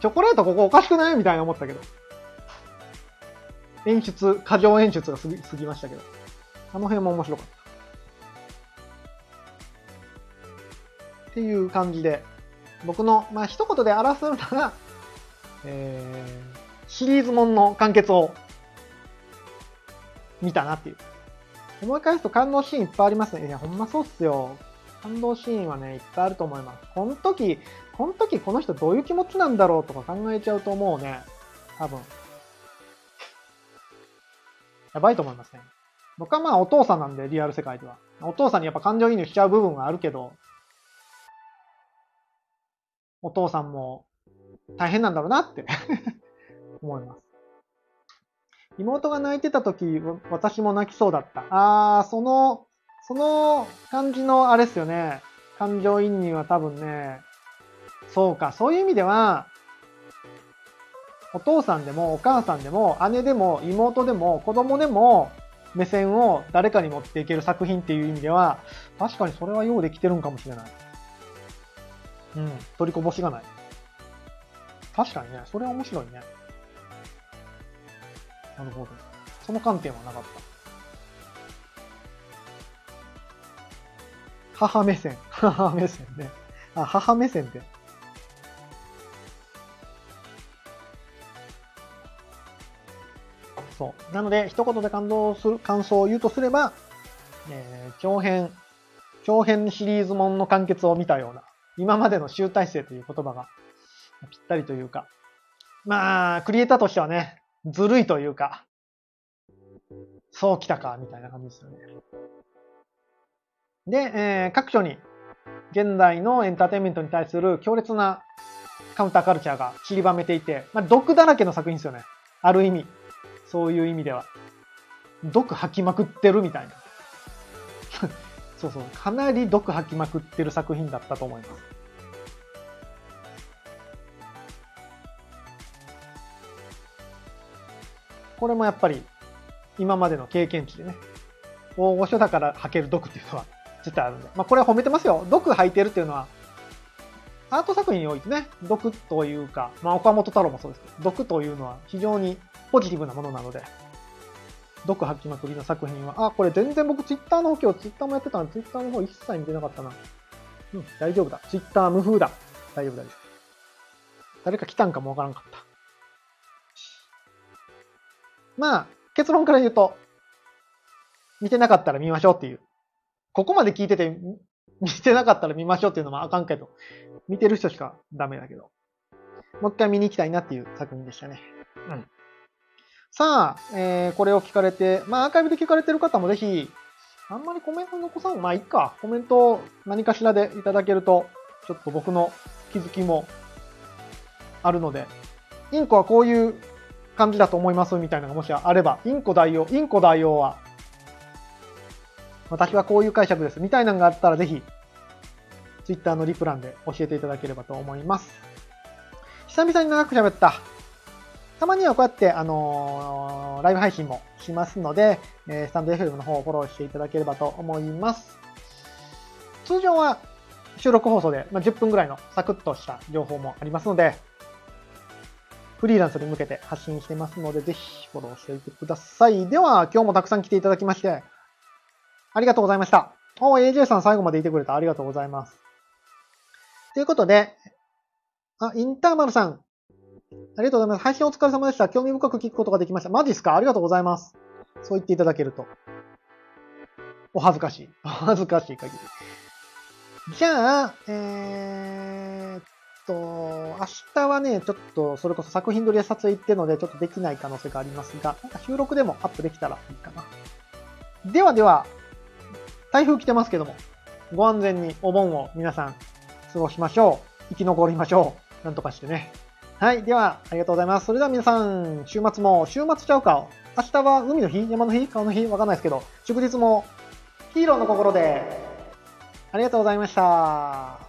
[0.00, 1.80] チョコレートここおかしくないみたいな思ったけど。
[3.86, 6.02] 演出、過剰演出が過ぎ過ぎましたけど。
[6.74, 7.58] あの辺も面白かった。
[11.30, 12.22] っていう感じで、
[12.84, 14.72] 僕の、まあ、一言で表すなら、
[15.64, 18.34] えー、シリーズもんの完結を
[20.42, 20.96] 見たなっていう。
[21.82, 23.46] 思い返すと感動シーンいっぱいありますね。
[23.46, 24.56] いや、ほんまそうっすよ。
[25.02, 26.88] 感動シーンはね、いっぱいあると思います。
[26.94, 27.58] この時、
[27.96, 31.20] この時この人どういう気持ちなんだろうとか考えちゃうと思うね。
[31.78, 32.00] 多分。
[34.94, 35.60] やばいと思いますね。
[36.18, 37.98] 僕はまあお父さんなんで、リアル世界では。
[38.20, 40.32] お父さんにやっぱ感情移入しちゃう部分はあるけど、
[43.22, 44.06] お父さんも
[44.76, 45.64] 大変なんだろうなって
[46.82, 47.20] 思います。
[48.78, 51.44] 妹が泣いてた時、私も泣きそうだった。
[51.50, 52.67] あー、その、
[53.08, 55.22] その感じのあれですよね。
[55.58, 57.22] 感情移入は多分ね、
[58.14, 59.46] そうか、そういう意味では、
[61.32, 65.30] お父さんでもお母さんでも姉でも妹でも子供でも
[65.74, 68.58] 目線を誰かに持っていける作品っていう意味では、
[68.98, 70.72] 確かにそれはようできてるんかもしれない。
[72.36, 73.42] うん、取りこぼしがない。
[74.94, 76.20] 確かにね、それは面白いね。
[78.58, 78.88] なるほど。
[79.46, 80.47] その観点はなかった。
[84.58, 85.16] 母目線。
[85.30, 86.28] 母目線ね。
[86.74, 87.62] あ、母目線で。
[93.78, 94.14] そう。
[94.14, 96.72] なので、一言で感動する、感想を言うとすれば、
[97.48, 98.50] えー、長編、
[99.24, 101.44] 長編シリーズもの完結を見たような、
[101.76, 103.48] 今までの集大成という言葉が
[104.28, 105.06] ぴったりというか、
[105.84, 108.64] まあ、クリエイターとしてはね、ずるいというか、
[110.32, 111.78] そう来たか、みたいな感じですよね。
[113.88, 114.98] で、えー、各所に、
[115.72, 118.22] 現代のエンターテインメントに対する強烈な
[118.94, 122.04] カウンターカルチャーが散りばめていて、まあ、毒だらけの作品ですよね。
[122.42, 122.86] ある意味。
[123.46, 124.26] そういう意味では。
[125.24, 126.74] 毒吐きまくってるみたいな。
[128.58, 128.82] そうそう。
[128.94, 131.62] かなり毒吐きまくってる作品だったと思います。
[138.38, 139.02] これもやっぱり
[139.78, 140.94] 今までの経験値でね、
[141.76, 143.44] 大御所だから吐ける毒っていうのは
[143.84, 144.28] 実はあるんで。
[144.34, 145.26] まあこれは褒めてますよ。
[145.30, 146.26] 毒吐いてるっていうのは、
[147.50, 152.36] アート作品においてね、毒というか、まあ岡本太郎もそうですけど、毒というのは非常に
[152.70, 153.62] ポジティブなものなので、
[154.86, 159.92] 毒吐きまくりの作品は、あ、これ全然僕ツイッターの方今日ツイッターもやってたので、ツイッターの方一切見てなかったな。
[160.74, 161.40] うん、大丈夫だ。
[161.48, 162.30] ツイッター無風だ。
[162.74, 163.28] 大丈夫大丈夫。
[164.44, 165.58] 誰か来たんかもわからんかった。
[168.56, 169.96] まあ、結論から言うと、
[171.40, 172.60] 見てなかったら見ましょうっていう。
[173.38, 174.18] ここまで聞いてて、
[174.80, 176.70] 見てなかったら見ましょうっていうのもあかんけど、
[177.28, 178.72] 見てる人しかダメだけど。
[179.62, 181.40] もう一回見に行きたいなっていう作品でしたね。
[181.88, 182.04] うん。
[183.12, 186.68] さあ、えー、これを聞かれて、まあアーカイブで聞かれてる方もぜひ、
[187.28, 188.96] あんまりコメント残さん、まあいいか。
[189.00, 191.26] コメントを何かしらでいただけると、
[191.68, 192.32] ちょっと僕の
[192.72, 193.24] 気づきも
[194.64, 195.06] あるので、
[195.70, 196.54] インコはこういう
[197.16, 200.66] 感じだと思いますみたいなのがもしあれば、インコ代表、インコ代表は、
[202.50, 204.62] 私はこういう解釈ですみたいなのがあったらぜひ、
[205.84, 208.30] ツイッターのリプランで教えていただければと思います。
[209.46, 210.54] 久々に長く喋った。
[211.58, 215.18] たまにはこうやって、あのー、ライブ配信もしますので、
[215.48, 218.38] えー、スタンド FM の方をフォローしていただければと思います。
[219.64, 220.18] 通常は
[220.76, 224.14] 収録放送で、まあ、10分ぐらいのサクッとした情報もありますので、
[225.78, 229.48] フリーランスに向けて発信してますので、ぜひフォローしておいてください。
[229.48, 231.22] では、今日もたくさん来ていただきまして、
[232.38, 233.16] ありがとうございました。
[233.40, 234.76] お、AJ さん最後までいてくれた。
[234.76, 235.58] ありがとうございます。
[236.94, 237.52] ということで、
[238.60, 239.60] あ、インターマルさん。
[240.56, 241.02] ありがとうございます。
[241.02, 241.88] 配信お疲れ様でした。
[241.88, 243.10] 興味深く聞くことができました。
[243.10, 243.56] マジっすか？
[243.56, 244.36] ありがとうございます。
[244.82, 245.66] そう言っていただけると。
[247.34, 247.88] お恥ずかしい。
[248.04, 250.34] お恥ずかしい限り。
[250.36, 252.62] じゃあ、えー、
[253.08, 260.22] と、明日はね、ちょっと、それこそ作品撮りや撮影行ってるので、ちょっとできない可能性がありますが、なんか収録でもアップできたらいいかな。
[261.32, 261.86] ではでは、
[262.98, 263.76] 台風来てますけども、
[264.34, 265.94] ご安全にお盆を皆さん
[266.52, 267.44] 過ごしましょう。
[267.50, 268.64] 生き残りましょう。
[268.64, 269.30] なんとかしてね。
[269.78, 270.02] はい。
[270.02, 271.06] では、ありがとうございます。
[271.06, 273.46] それでは皆さん、週末も、週末ちゃうか。
[273.76, 276.84] 明日は海の日山の日川の日わかんないですけど、祝日も
[277.54, 278.42] ヒーローの心で、
[279.52, 281.07] ありがとうございました。